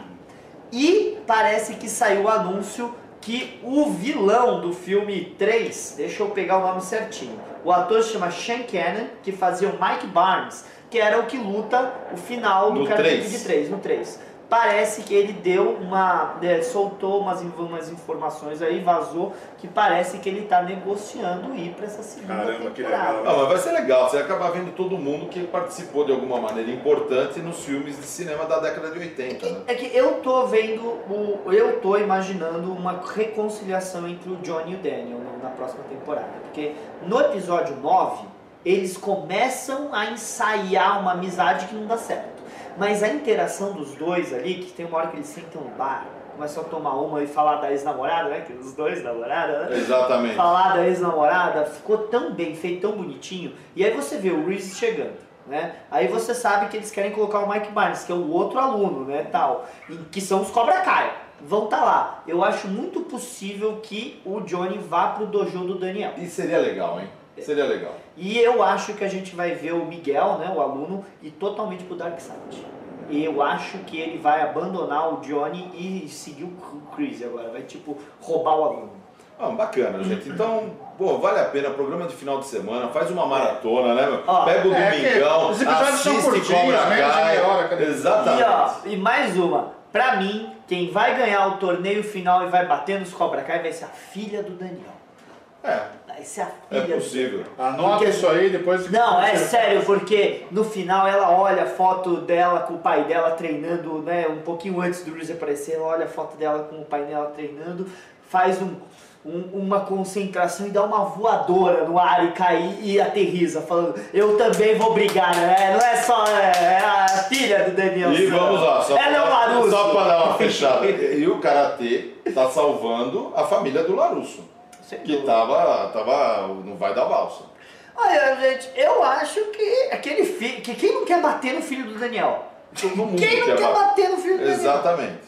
E 0.71 1.17
parece 1.27 1.75
que 1.75 1.89
saiu 1.89 2.23
o 2.23 2.29
anúncio 2.29 2.95
que 3.25 3.59
o 3.63 3.89
vilão 3.91 4.61
do 4.61 4.71
filme 4.71 5.35
3, 5.37 5.95
deixa 5.97 6.21
eu 6.21 6.29
pegar 6.29 6.57
o 6.59 6.61
nome 6.61 6.81
certinho, 6.81 7.39
o 7.63 7.71
ator 7.71 8.03
se 8.03 8.13
chama 8.13 8.29
Sean 8.29 8.59
Cannon, 8.59 9.07
que 9.23 9.31
fazia 9.31 9.67
o 9.67 9.79
Mike 9.83 10.05
Barnes, 10.07 10.63
que 10.95 11.01
era 11.01 11.19
o 11.19 11.25
que 11.25 11.37
luta 11.37 11.91
o 12.13 12.15
final 12.15 12.71
do 12.71 12.79
No 12.79 12.87
Karate 12.87 13.03
três. 13.03 13.25
Kid 13.29 13.43
3, 13.43 13.69
no 13.69 13.79
3. 13.79 14.19
Parece 14.47 15.01
que 15.01 15.13
ele 15.13 15.33
deu 15.33 15.71
uma. 15.71 16.35
é, 16.41 16.61
soltou 16.61 17.19
umas, 17.19 17.41
umas 17.41 17.91
informações 17.91 18.61
aí, 18.61 18.79
vazou, 18.79 19.33
que 19.57 19.67
parece 19.67 20.19
que 20.19 20.29
ele 20.29 20.43
tá 20.43 20.61
negociando 20.61 21.53
ir 21.55 21.71
pra 21.71 21.85
essa 21.87 22.01
segunda 22.01 22.35
Caramba, 22.35 22.69
que 22.69 22.81
temporada. 22.83 23.11
legal. 23.17 23.23
Não, 23.25 23.39
mas 23.39 23.47
vai 23.49 23.57
ser 23.57 23.71
legal, 23.71 24.07
você 24.09 24.17
vai 24.17 24.25
acabar 24.25 24.51
vendo 24.51 24.71
todo 24.73 24.97
mundo 24.97 25.25
que 25.27 25.41
participou 25.47 26.05
de 26.05 26.13
alguma 26.13 26.39
maneira 26.39 26.71
importante 26.71 27.39
nos 27.41 27.65
filmes 27.65 27.97
de 27.97 28.03
cinema 28.05 28.45
da 28.45 28.59
década 28.59 28.91
de 28.91 28.99
80, 28.99 29.45
né? 29.49 29.61
É 29.67 29.73
que 29.73 29.97
eu 29.97 30.21
tô 30.21 30.45
vendo, 30.45 30.81
o, 30.81 31.51
eu 31.51 31.81
tô 31.81 31.97
imaginando 31.97 32.71
uma 32.71 33.01
reconciliação 33.13 34.07
entre 34.07 34.29
o 34.29 34.35
Johnny 34.37 34.73
e 34.73 34.75
o 34.75 34.77
Daniel 34.77 35.17
no- 35.19 35.43
na 35.43 35.49
próxima 35.49 35.83
temporada. 35.89 36.29
Porque 36.43 36.73
no 37.05 37.19
episódio 37.19 37.75
9, 37.77 38.27
eles 38.65 38.97
começam 38.97 39.93
a 39.93 40.07
ensaiar 40.07 40.99
uma 40.99 41.11
amizade 41.11 41.67
que 41.67 41.75
não 41.75 41.85
dá 41.85 41.97
certo. 41.97 42.43
Mas 42.77 43.03
a 43.03 43.07
interação 43.07 43.73
dos 43.73 43.93
dois 43.95 44.33
ali, 44.33 44.55
que 44.55 44.71
tem 44.71 44.85
uma 44.85 44.97
hora 44.97 45.07
que 45.07 45.17
eles 45.17 45.27
sentam 45.27 45.61
no 45.61 45.69
bar, 45.69 46.05
começam 46.35 46.63
a 46.63 46.65
tomar 46.65 46.95
uma 46.95 47.23
e 47.23 47.27
falar 47.27 47.57
da 47.57 47.71
ex-namorada, 47.71 48.29
né? 48.29 48.41
Que 48.41 48.53
os 48.53 48.73
dois 48.73 49.01
namorados, 49.03 49.69
né? 49.69 49.77
Exatamente. 49.77 50.35
falar 50.35 50.73
da 50.73 50.85
ex-namorada 50.85 51.65
ficou 51.65 51.99
tão 52.09 52.33
bem 52.33 52.55
feito, 52.55 52.81
tão 52.81 52.91
bonitinho. 52.91 53.53
E 53.75 53.85
aí 53.85 53.91
você 53.91 54.17
vê 54.17 54.31
o 54.31 54.45
Reese 54.45 54.75
chegando, 54.75 55.15
né? 55.47 55.75
Aí 55.89 56.07
você 56.07 56.33
sabe 56.33 56.67
que 56.67 56.75
eles 56.75 56.91
querem 56.91 57.11
colocar 57.11 57.39
o 57.39 57.49
Mike 57.49 57.71
Barnes, 57.71 58.03
que 58.03 58.11
é 58.11 58.15
o 58.15 58.29
outro 58.29 58.59
aluno, 58.59 59.05
né, 59.05 59.27
tal, 59.31 59.65
que 60.11 60.19
são 60.19 60.41
os 60.41 60.51
Cobra 60.51 60.81
Kai. 60.81 61.13
Vão 61.39 61.65
estar 61.65 61.83
lá. 61.83 62.23
Eu 62.27 62.43
acho 62.43 62.67
muito 62.67 63.01
possível 63.01 63.79
que 63.81 64.21
o 64.25 64.41
Johnny 64.41 64.77
vá 64.77 65.09
pro 65.09 65.25
dojo 65.25 65.59
do 65.59 65.77
Daniel. 65.77 66.13
E 66.17 66.27
seria 66.27 66.57
legal, 66.57 66.99
hein? 66.99 67.07
Seria 67.41 67.65
legal. 67.65 67.93
E 68.15 68.37
eu 68.39 68.63
acho 68.63 68.93
que 68.93 69.03
a 69.03 69.09
gente 69.09 69.35
vai 69.35 69.51
ver 69.51 69.73
o 69.73 69.85
Miguel, 69.85 70.37
né, 70.39 70.51
o 70.55 70.61
aluno, 70.61 71.05
ir 71.21 71.31
totalmente 71.31 71.83
pro 71.83 71.95
Dark 71.95 72.19
Side. 72.19 72.65
E 73.09 73.23
eu 73.23 73.41
acho 73.41 73.77
que 73.79 73.99
ele 73.99 74.17
vai 74.17 74.41
abandonar 74.41 75.13
o 75.13 75.17
Johnny 75.17 75.69
e 75.73 76.09
seguir 76.09 76.45
o 76.45 76.53
Chris 76.95 77.21
agora. 77.23 77.49
Vai, 77.49 77.61
tipo, 77.61 77.97
roubar 78.19 78.57
o 78.57 78.63
aluno. 78.63 79.05
Ah, 79.37 79.49
bacana, 79.49 80.01
gente. 80.03 80.29
Então, 80.29 80.71
pô, 80.97 81.17
vale 81.17 81.39
a 81.39 81.45
pena. 81.45 81.69
Programa 81.69 82.07
de 82.07 82.15
final 82.15 82.39
de 82.39 82.45
semana, 82.47 82.87
faz 82.87 83.11
uma 83.11 83.25
maratona, 83.25 83.93
né, 83.93 84.07
meu? 84.07 84.23
Ó, 84.25 84.45
Pega 84.45 84.67
o 84.67 84.73
é 84.73 84.91
domingão, 84.91 85.51
os 85.51 85.61
episódios 85.61 85.99
são 85.99 86.13
assiste 86.13 86.29
curtinhos, 86.31 86.75
hora 86.75 87.67
cada 87.67 87.83
E, 87.83 87.87
Exatamente. 87.87 88.43
ó, 88.43 88.73
e 88.85 88.97
mais 88.97 89.37
uma. 89.37 89.75
Pra 89.91 90.15
mim, 90.15 90.53
quem 90.67 90.89
vai 90.89 91.17
ganhar 91.17 91.47
o 91.47 91.57
torneio 91.57 92.03
final 92.03 92.43
e 92.43 92.47
vai 92.47 92.65
bater 92.65 92.99
nos 92.99 93.13
Cobra 93.13 93.41
Kai 93.41 93.61
vai 93.61 93.73
ser 93.73 93.85
a 93.85 93.89
filha 93.89 94.41
do 94.41 94.53
Daniel. 94.53 94.95
É, 95.65 95.81
a 96.71 96.77
é 96.77 96.81
possível. 96.95 97.43
Anota 97.57 97.89
Porque- 97.97 98.05
isso 98.09 98.27
aí 98.27 98.49
depois. 98.49 98.89
Não, 98.91 99.21
é 99.21 99.35
sério, 99.35 99.81
porque 99.83 100.43
no 100.51 100.63
final 100.63 101.07
ela 101.07 101.29
olha 101.31 101.63
a 101.63 101.67
foto 101.67 102.17
dela 102.17 102.61
com 102.61 102.75
o 102.75 102.77
pai 102.77 103.03
dela 103.05 103.31
treinando, 103.31 103.99
né? 104.01 104.25
Um 104.29 104.41
pouquinho 104.41 104.79
antes 104.81 105.03
do 105.03 105.13
Reese 105.13 105.33
aparecer, 105.33 105.75
ela 105.75 105.85
olha 105.87 106.05
a 106.05 106.09
foto 106.09 106.37
dela 106.37 106.63
com 106.69 106.77
o 106.77 106.85
pai 106.85 107.03
dela 107.03 107.31
treinando, 107.35 107.87
faz 108.29 108.61
um, 108.61 108.75
um- 109.25 109.49
uma 109.59 109.81
concentração 109.81 110.67
e 110.67 110.69
dá 110.69 110.83
uma 110.83 111.03
voadora 111.05 111.83
no 111.83 111.97
ar 111.99 112.23
e 112.25 112.31
cai 112.31 112.77
e 112.81 113.01
aterriza, 113.01 113.61
falando, 113.61 113.95
eu 114.13 114.37
também 114.37 114.75
vou 114.75 114.93
brigar, 114.93 115.35
né? 115.35 115.71
Não 115.77 115.85
é 115.85 115.95
só 115.97 116.25
é, 116.27 116.75
é 116.75 116.77
a 116.85 117.07
filha 117.27 117.63
do 117.65 117.71
Daniel. 117.75 118.13
E 118.13 118.27
vamos 118.27 118.61
lá, 118.61 118.81
só, 118.81 118.95
Ela 118.95 119.17
é 119.17 119.19
o 119.19 119.23
pra, 119.25 119.33
Larusso. 119.33 119.69
só 119.71 119.89
pra 119.89 120.03
dar 120.07 120.23
uma 120.25 120.33
fechada. 120.37 120.85
E 120.85 121.27
o 121.27 121.39
Karatê 121.39 122.13
tá 122.33 122.47
salvando 122.49 123.33
a 123.35 123.43
família 123.43 123.83
do 123.83 123.95
Larusso. 123.95 124.54
Sem 124.87 124.99
Que 124.99 125.13
dúvida. 125.13 125.31
tava, 125.31 125.89
tava 125.89 126.47
no 126.47 126.75
vai 126.75 126.93
da 126.93 127.03
valsa. 127.05 127.43
Olha, 127.95 128.35
gente, 128.35 128.69
eu 128.75 129.01
acho 129.03 129.41
que 129.45 129.89
aquele 129.91 130.25
filho. 130.25 130.61
Que 130.61 130.75
quem 130.75 130.93
não 130.93 131.05
quer 131.05 131.21
bater 131.21 131.53
no 131.53 131.61
filho 131.61 131.85
do 131.85 131.97
Daniel? 131.99 132.45
Todo 132.79 132.95
mundo 132.95 133.15
Quem 133.17 133.39
não 133.39 133.45
quer 133.55 133.61
ba- 133.61 133.71
bater 133.71 134.09
no 134.09 134.17
filho 134.17 134.37
do 134.37 134.43
Daniel? 134.43 134.59
Exatamente. 134.59 135.25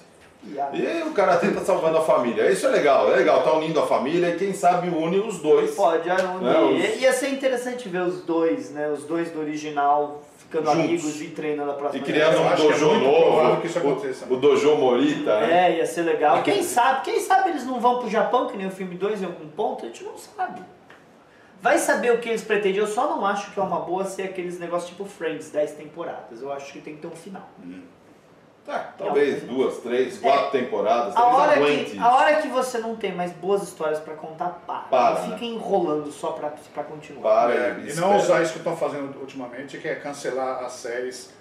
E 0.73 1.03
o 1.03 1.11
Karatê 1.11 1.49
tá 1.51 1.61
salvando 1.61 1.97
a 1.97 2.01
família. 2.01 2.49
Isso 2.51 2.67
é 2.67 2.69
legal, 2.69 3.11
é 3.11 3.15
legal. 3.15 3.41
Tá 3.43 3.53
unindo 3.53 3.79
a 3.79 3.87
família 3.87 4.29
e 4.29 4.37
quem 4.37 4.53
sabe 4.53 4.87
une 4.89 5.19
os 5.19 5.39
dois. 5.39 5.73
Pode 5.75 6.09
unir. 6.09 6.41
Não, 6.41 6.73
os- 6.75 7.01
Ia 7.01 7.11
ser 7.13 7.29
interessante 7.29 7.89
ver 7.89 8.01
os 8.03 8.21
dois, 8.21 8.71
né? 8.71 8.87
Os 8.89 9.03
dois 9.03 9.31
do 9.31 9.39
original 9.39 10.21
ficando 10.49 10.65
Juntos. 10.65 10.79
amigos 10.85 11.21
e 11.21 11.27
treinando 11.29 11.71
a 11.71 11.73
E 11.73 11.77
próxima 11.77 12.03
criando 12.05 12.33
Eu 12.35 12.41
um 12.41 12.47
é 12.47 12.55
dojo 12.55 12.89
provável 12.89 13.43
novo. 13.43 13.61
que 13.61 13.67
isso 13.67 13.79
o- 13.79 13.81
aconteça. 13.91 14.25
O, 14.33 14.37
Dojo 14.37 14.75
Morita, 14.77 15.39
né? 15.41 15.71
É, 15.73 15.77
ia 15.77 15.85
ser 15.85 16.01
legal. 16.03 16.41
Quem 16.43 16.63
sabe, 16.63 17.01
quem 17.03 17.19
sabe 17.19 17.49
eles 17.49 17.65
não 17.65 17.79
vão 17.79 17.99
pro 17.99 18.09
Japão, 18.09 18.47
que 18.47 18.57
nem 18.57 18.67
o 18.67 18.71
filme 18.71 18.95
2 18.95 19.21
em 19.21 19.25
algum 19.25 19.47
ponto, 19.49 19.83
a 19.85 19.87
gente 19.89 20.03
não 20.03 20.17
sabe. 20.17 20.61
Vai 21.61 21.77
saber 21.79 22.13
o 22.13 22.19
que 22.19 22.29
eles 22.29 22.43
pretendem. 22.43 22.79
Eu 22.79 22.87
só 22.87 23.07
não 23.15 23.25
acho 23.25 23.51
que 23.51 23.59
é 23.59 23.63
uma 23.63 23.79
boa 23.79 24.05
ser 24.05 24.23
aqueles 24.23 24.59
negócios 24.59 24.89
tipo 24.91 25.05
Friends, 25.05 25.49
10 25.49 25.71
temporadas. 25.71 26.41
Eu 26.41 26.51
acho 26.53 26.71
que 26.71 26.79
tem 26.79 26.95
que 26.95 27.01
ter 27.01 27.07
um 27.07 27.15
final. 27.15 27.49
É, 28.67 28.79
talvez 28.97 29.43
duas, 29.43 29.77
três, 29.77 30.17
quatro 30.19 30.51
temporadas. 30.51 31.15
A 31.15 31.21
Talvez 31.21 31.41
hora, 31.41 31.51
aguente 31.53 31.91
que, 31.91 31.99
a 31.99 32.13
hora 32.15 32.41
que 32.41 32.47
você 32.49 32.77
não 32.79 32.95
tem 32.97 33.15
mais 33.15 33.31
boas 33.31 33.63
histórias 33.63 33.99
pra 33.99 34.13
contar, 34.15 34.61
para. 34.67 34.79
Para, 34.79 35.21
não 35.21 35.27
né? 35.29 35.33
fica 35.35 35.45
enrolando 35.45 36.11
só 36.11 36.31
pra, 36.33 36.51
pra 36.73 36.83
continuar. 36.83 37.21
Para 37.21 37.53
É, 37.53 37.79
e 37.79 37.87
espera. 37.87 38.07
não 38.07 38.17
usar 38.17 38.41
isso 38.43 38.51
que 38.51 38.57
estão 38.57 38.75
fazendo 38.75 39.17
ultimamente, 39.19 39.77
que 39.77 39.87
é 39.87 39.95
cancelar 39.95 40.63
as 40.63 40.73
séries 40.73 41.31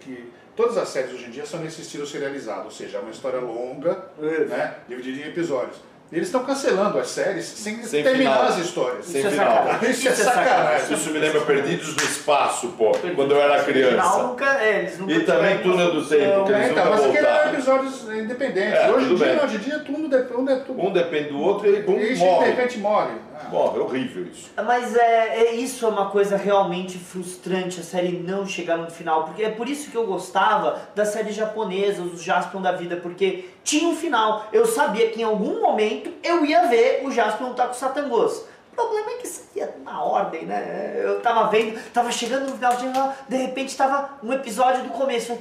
que. 0.00 0.32
Todas 0.56 0.76
as 0.76 0.88
séries 0.88 1.12
hoje 1.14 1.26
em 1.26 1.30
dia 1.30 1.46
são 1.46 1.60
nesse 1.60 1.82
estilo 1.82 2.04
serializado, 2.04 2.64
ou 2.64 2.70
seja, 2.72 2.98
é 2.98 3.00
uma 3.00 3.12
história 3.12 3.38
longa, 3.38 4.06
Isso. 4.20 4.46
né, 4.46 4.74
dividida 4.88 5.26
em 5.26 5.28
episódios. 5.30 5.76
E 6.10 6.16
eles 6.16 6.28
estão 6.28 6.42
cancelando 6.42 6.98
as 6.98 7.08
séries 7.10 7.44
sem, 7.44 7.82
Sem 7.82 8.02
terminar 8.02 8.36
final. 8.36 8.48
as 8.48 8.58
histórias. 8.58 9.04
Sem 9.04 9.18
Isso 9.20 9.28
é 9.28 9.30
final. 9.32 9.46
sacanagem. 9.56 9.90
Isso 9.90 10.08
é 10.08 10.12
sacanagem. 10.12 10.94
Isso 10.96 11.10
me 11.10 11.18
lembra 11.18 11.40
Perdidos 11.42 11.94
no 11.96 12.02
Espaço, 12.02 12.68
pô, 12.78 12.92
quando 13.14 13.32
eu 13.32 13.42
era 13.42 13.62
criança. 13.62 14.22
nunca, 14.22 14.62
é, 14.62 14.78
eles 14.78 14.98
nunca 14.98 15.12
E 15.12 15.20
também 15.20 15.58
Túnel 15.58 15.92
do 15.92 16.02
Tempo, 16.06 16.44
que 16.46 16.52
É, 16.52 16.56
eles 16.56 16.70
então, 16.70 16.84
nunca 16.86 16.96
mas 16.96 17.04
aquele 17.10 17.26
eram 17.26 17.52
episódios 17.52 18.02
independentes. 18.08 18.72
É, 18.78 18.90
hoje, 18.90 19.12
em 19.12 19.16
dia, 19.16 19.26
bem. 19.26 19.44
hoje 19.44 19.56
em 19.56 19.58
dia 19.58 19.78
tudo 19.80 20.08
depende. 20.08 20.40
Um 20.40 20.44
de, 20.46 20.86
Um 20.88 20.92
depende 20.92 21.28
do 21.28 21.40
outro 21.42 21.66
e 21.68 21.84
um 21.86 22.00
e 22.00 22.14
de 22.14 22.16
morre. 22.20 22.46
repente 22.52 22.78
morre. 22.78 23.10
Morre, 23.50 23.78
é 23.78 23.82
horrível 23.82 24.26
isso. 24.26 24.50
Mas 24.56 24.94
é, 24.94 25.38
é 25.38 25.54
isso 25.54 25.84
é 25.84 25.88
uma 25.88 26.10
coisa 26.10 26.36
realmente 26.36 26.98
frustrante 26.98 27.80
a 27.80 27.82
série 27.82 28.18
não 28.18 28.46
chegar 28.46 28.76
no 28.76 28.90
final, 28.90 29.24
porque 29.24 29.42
é 29.42 29.50
por 29.50 29.68
isso 29.68 29.90
que 29.90 29.96
eu 29.96 30.06
gostava 30.06 30.80
das 30.94 31.08
séries 31.08 31.34
japonesas, 31.34 32.12
os 32.12 32.22
Jaspion 32.22 32.60
da 32.60 32.72
vida, 32.72 32.96
porque 32.96 33.48
tinha 33.64 33.88
um 33.88 33.96
final. 33.96 34.46
Eu 34.52 34.66
sabia 34.66 35.10
que 35.10 35.20
em 35.20 35.24
algum 35.24 35.60
momento 35.60 36.12
eu 36.22 36.44
ia 36.44 36.66
ver 36.66 37.02
o 37.04 37.10
Jaspion 37.10 37.48
lutar 37.48 37.66
com 37.66 37.72
o 37.72 37.76
Satangos. 37.76 38.44
O 38.72 38.76
problema 38.76 39.10
é 39.10 39.14
que 39.14 39.26
saía 39.26 39.74
na 39.84 40.02
ordem, 40.02 40.46
né? 40.46 41.00
Eu 41.02 41.20
tava 41.20 41.48
vendo, 41.48 41.78
tava 41.92 42.12
chegando 42.12 42.50
no 42.50 42.56
final, 42.56 43.16
de 43.28 43.36
repente 43.36 43.76
tava 43.76 44.18
um 44.22 44.32
episódio 44.32 44.84
do 44.84 44.90
começo. 44.90 45.32
O 45.32 45.38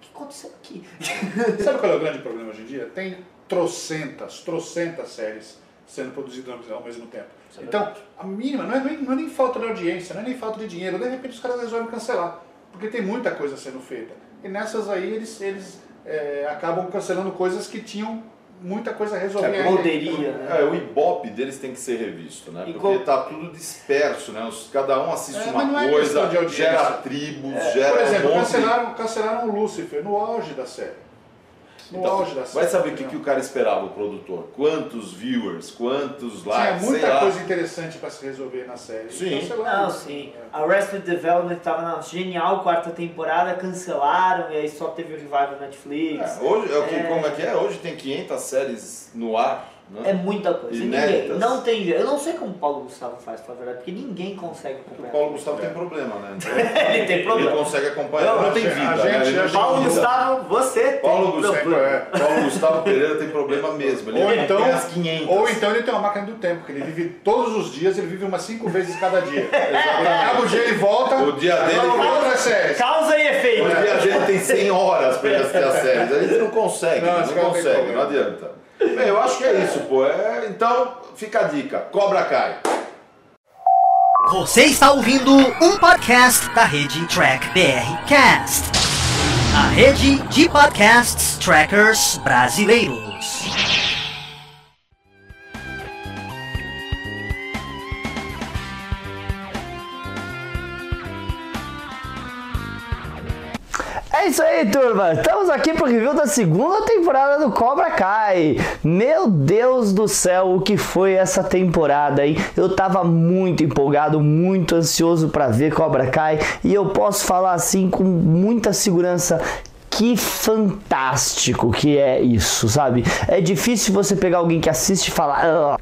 que 0.00 0.08
aconteceu 0.14 0.50
aqui? 0.58 0.84
Sabe 1.62 1.78
qual 1.78 1.92
é 1.92 1.96
o 1.96 2.00
grande 2.00 2.20
problema 2.20 2.50
hoje 2.50 2.62
em 2.62 2.66
dia? 2.66 2.86
Tem 2.94 3.18
trocentas, 3.46 4.40
trocentas 4.40 5.10
séries 5.10 5.58
sendo 5.86 6.12
produzidas 6.12 6.70
ao 6.70 6.82
mesmo 6.82 7.06
tempo. 7.06 7.39
É 7.58 7.62
então, 7.62 7.92
a 8.18 8.24
mínima, 8.24 8.64
não 8.64 8.74
é, 8.74 8.80
nem, 8.80 8.98
não 8.98 9.12
é 9.12 9.16
nem 9.16 9.28
falta 9.30 9.58
de 9.58 9.66
audiência, 9.66 10.14
não 10.14 10.22
é 10.22 10.24
nem 10.24 10.36
falta 10.36 10.58
de 10.60 10.68
dinheiro, 10.68 10.98
de 10.98 11.08
repente 11.08 11.34
os 11.34 11.40
caras 11.40 11.60
resolvem 11.60 11.88
cancelar, 11.88 12.40
porque 12.70 12.88
tem 12.88 13.02
muita 13.02 13.30
coisa 13.32 13.56
sendo 13.56 13.80
feita. 13.80 14.12
E 14.44 14.48
nessas 14.48 14.88
aí 14.88 15.14
eles, 15.14 15.40
eles 15.40 15.80
é, 16.04 16.46
acabam 16.50 16.86
cancelando 16.90 17.30
coisas 17.32 17.66
que 17.66 17.80
tinham 17.80 18.22
muita 18.62 18.92
coisa 18.92 19.16
a 19.16 19.18
resolver. 19.18 19.56
É. 19.56 19.64
Poderia, 19.64 20.32
né? 20.32 20.60
É, 20.60 20.64
o 20.64 20.74
Ibope 20.74 21.30
deles 21.30 21.58
tem 21.58 21.72
que 21.72 21.80
ser 21.80 21.96
revisto, 21.96 22.52
né? 22.52 22.64
E 22.68 22.72
Porque 22.74 22.98
tá 23.04 23.22
tudo 23.22 23.50
disperso, 23.50 24.32
né? 24.32 24.44
Os- 24.44 24.68
Cada 24.72 25.02
um 25.02 25.12
assiste 25.12 25.48
É, 25.48 25.52
mas 25.52 25.66
não 25.66 25.70
uma 25.70 25.84
é 25.84 25.90
coisa, 25.90 26.04
questão 26.04 26.28
de 26.28 26.36
audiência. 26.36 26.64
gera 26.64 26.92
tribos, 26.98 27.52
gera 27.72 27.90
Por 27.96 28.00
exemplo, 28.02 28.30
um 28.30 28.34
monte 28.34 28.44
cancelaram, 28.52 28.94
cancelaram 28.94 29.48
o 29.48 29.60
Lucifer 29.60 30.04
no 30.04 30.16
auge 30.16 30.52
da 30.52 30.66
série. 30.66 30.92
No 31.90 31.98
Então, 31.98 32.10
auge 32.12 32.34
da 32.34 32.44
série. 32.46 32.64
vai 32.64 32.72
saber 32.72 32.88
o 32.90 32.94
que, 32.96 33.04
que 33.04 33.16
o 33.16 33.20
cara 33.20 33.40
esperava, 33.40 33.86
o 33.86 33.90
produtor. 33.90 34.48
Quantos 34.54 35.12
viewers, 35.12 35.70
quantos 35.70 36.42
Tinha 36.42 36.54
likes, 36.54 36.80
sei 36.82 36.90
muita 36.90 37.08
lá. 37.08 37.20
coisa 37.20 37.40
interessante 37.40 37.98
para 37.98 38.10
se 38.10 38.24
resolver 38.24 38.64
na 38.66 38.76
série. 38.76 39.10
Sim. 39.12 39.40
Cancelaram. 39.40 39.82
Não, 39.82 39.90
sim. 39.90 40.32
Arrested 40.52 41.02
Development 41.02 41.56
tava 41.56 41.82
na 41.82 42.00
genial 42.00 42.60
quarta 42.62 42.90
temporada, 42.90 43.54
cancelaram 43.54 44.50
e 44.52 44.56
aí 44.56 44.68
só 44.68 44.88
teve 44.88 45.14
o 45.14 45.16
revival 45.16 45.52
na 45.52 45.66
Netflix. 45.66 46.38
É, 46.38 46.42
hoje, 46.42 46.72
é 46.72 46.78
o 46.78 46.86
que, 46.86 46.94
É. 46.94 47.02
como 47.04 47.26
é 47.26 47.30
que 47.30 47.42
é? 47.42 47.56
Hoje 47.56 47.78
tem 47.78 47.96
500 47.96 48.40
séries 48.40 49.10
no 49.14 49.36
ar, 49.36 49.68
É 50.04 50.12
muita 50.12 50.54
coisa. 50.54 50.76
Ninguém, 50.84 51.28
não 51.30 51.62
tem 51.62 51.84
jeito. 51.84 52.00
Eu 52.00 52.06
não 52.06 52.18
sei 52.18 52.34
como 52.34 52.52
o 52.52 52.54
Paulo 52.54 52.84
Gustavo 52.84 53.16
faz, 53.20 53.40
pra 53.40 53.54
verdade, 53.56 53.78
porque 53.78 53.90
ninguém 53.90 54.36
consegue 54.36 54.76
O 54.76 54.80
acompanhar. 54.82 55.10
Paulo 55.12 55.32
Gustavo 55.32 55.56
tem 55.58 55.70
problema, 55.70 56.14
né? 56.16 56.36
Então, 56.36 56.52
Ele 56.94 57.06
tem 57.06 57.24
problema. 57.24 57.50
Ele 57.50 57.58
consegue 57.58 57.86
acompanhar, 57.88 58.34
Não, 58.36 58.42
não, 58.42 58.52
tem 58.52 58.66
a 58.66 58.70
vida, 58.70 58.96
gente- 58.96 59.04
né? 59.04 59.16
A 59.18 59.24
gente- 59.24 59.42
tem 59.42 59.48
Paulo 59.60 59.76
vida. 59.78 59.88
Gustavo, 59.90 60.48
você 60.48 60.80
Paulo 61.02 61.32
tem 61.32 61.40
Gustavo, 61.40 61.58
problema. 61.60 61.86
é. 61.86 61.98
Paulo 62.18 62.42
Gustavo 62.44 62.82
Pereira 62.82 63.14
tem 63.16 63.28
problema 63.30 63.72
mesmo. 63.72 64.10
Ele 64.10 64.22
Ou 64.22 64.32
então, 64.34 64.64
as 64.64 64.84
500. 64.84 65.28
ou 65.28 65.48
então 65.48 65.70
ele 65.72 65.82
tem 65.82 65.92
uma 65.94 66.00
máquina 66.02 66.26
do 66.26 66.32
tempo, 66.34 66.64
que 66.64 66.72
ele 66.72 66.82
vive 66.84 67.08
todos 67.24 67.56
os 67.56 67.72
dias, 67.72 67.98
ele 67.98 68.06
vive 68.06 68.24
umas 68.24 68.42
cinco 68.42 68.68
vezes 68.68 68.94
cada 69.00 69.20
dia. 69.22 69.48
Acaba 69.50 70.42
o 70.42 70.46
dia, 70.46 70.60
ele 70.62 70.76
volta, 70.76 71.16
O 71.16 71.32
dia 71.32 71.56
dele- 71.64 71.78
outra 71.80 72.36
série. 72.36 72.74
Causa 72.74 73.18
e 73.18 73.26
efeito. 73.26 73.64
O 73.64 73.68
dia 73.68 73.94
a 73.94 73.98
gente 73.98 74.26
tem 74.26 74.38
100 74.38 74.70
horas 74.70 75.16
pra 75.18 75.30
ele 75.30 75.38
assistir 75.42 75.64
as 75.64 75.74
séries. 75.74 76.12
A 76.12 76.20
gente 76.20 76.34
não 76.38 76.50
consegue, 76.50 77.04
Não, 77.06 77.20
não, 77.26 77.50
consegue, 77.50 77.92
não 77.92 78.02
adianta. 78.02 78.60
Bem, 78.80 79.08
eu 79.08 79.20
acho 79.20 79.38
que 79.38 79.44
é 79.44 79.64
isso, 79.64 79.80
pô. 79.80 80.06
É, 80.06 80.46
então, 80.48 80.96
fica 81.14 81.40
a 81.40 81.42
dica. 81.44 81.78
Cobra 81.92 82.24
cai. 82.24 82.58
Você 84.30 84.64
está 84.64 84.92
ouvindo 84.92 85.32
um 85.32 85.78
podcast 85.78 86.48
da 86.54 86.64
rede 86.64 87.06
Track 87.08 87.46
BR 87.48 88.06
Cast, 88.06 88.64
a 89.56 89.68
rede 89.68 90.16
de 90.28 90.48
podcasts 90.48 91.38
trackers 91.38 92.18
brasileiros. 92.18 93.09
É 104.20 104.26
isso 104.26 104.42
aí, 104.42 104.66
turma. 104.70 105.14
Estamos 105.14 105.48
aqui 105.48 105.72
pro 105.72 105.86
review 105.86 106.12
da 106.12 106.26
segunda 106.26 106.82
temporada 106.82 107.42
do 107.42 107.50
Cobra 107.52 107.90
Kai. 107.90 108.58
Meu 108.84 109.26
Deus 109.30 109.94
do 109.94 110.06
céu, 110.06 110.56
o 110.56 110.60
que 110.60 110.76
foi 110.76 111.14
essa 111.14 111.42
temporada, 111.42 112.26
hein? 112.26 112.36
Eu 112.54 112.76
tava 112.76 113.02
muito 113.02 113.64
empolgado, 113.64 114.20
muito 114.20 114.74
ansioso 114.74 115.30
para 115.30 115.48
ver 115.48 115.72
Cobra 115.72 116.08
Kai 116.08 116.38
e 116.62 116.74
eu 116.74 116.90
posso 116.90 117.24
falar 117.24 117.54
assim 117.54 117.88
com 117.88 118.04
muita 118.04 118.74
segurança 118.74 119.40
que 119.88 120.14
fantástico 120.18 121.70
que 121.70 121.96
é 121.96 122.20
isso, 122.20 122.68
sabe? 122.68 123.02
É 123.26 123.40
difícil 123.40 123.94
você 123.94 124.14
pegar 124.14 124.36
alguém 124.36 124.60
que 124.60 124.68
assiste 124.68 125.08
e 125.08 125.12
falar. 125.12 125.40
"Ah". 125.46 125.78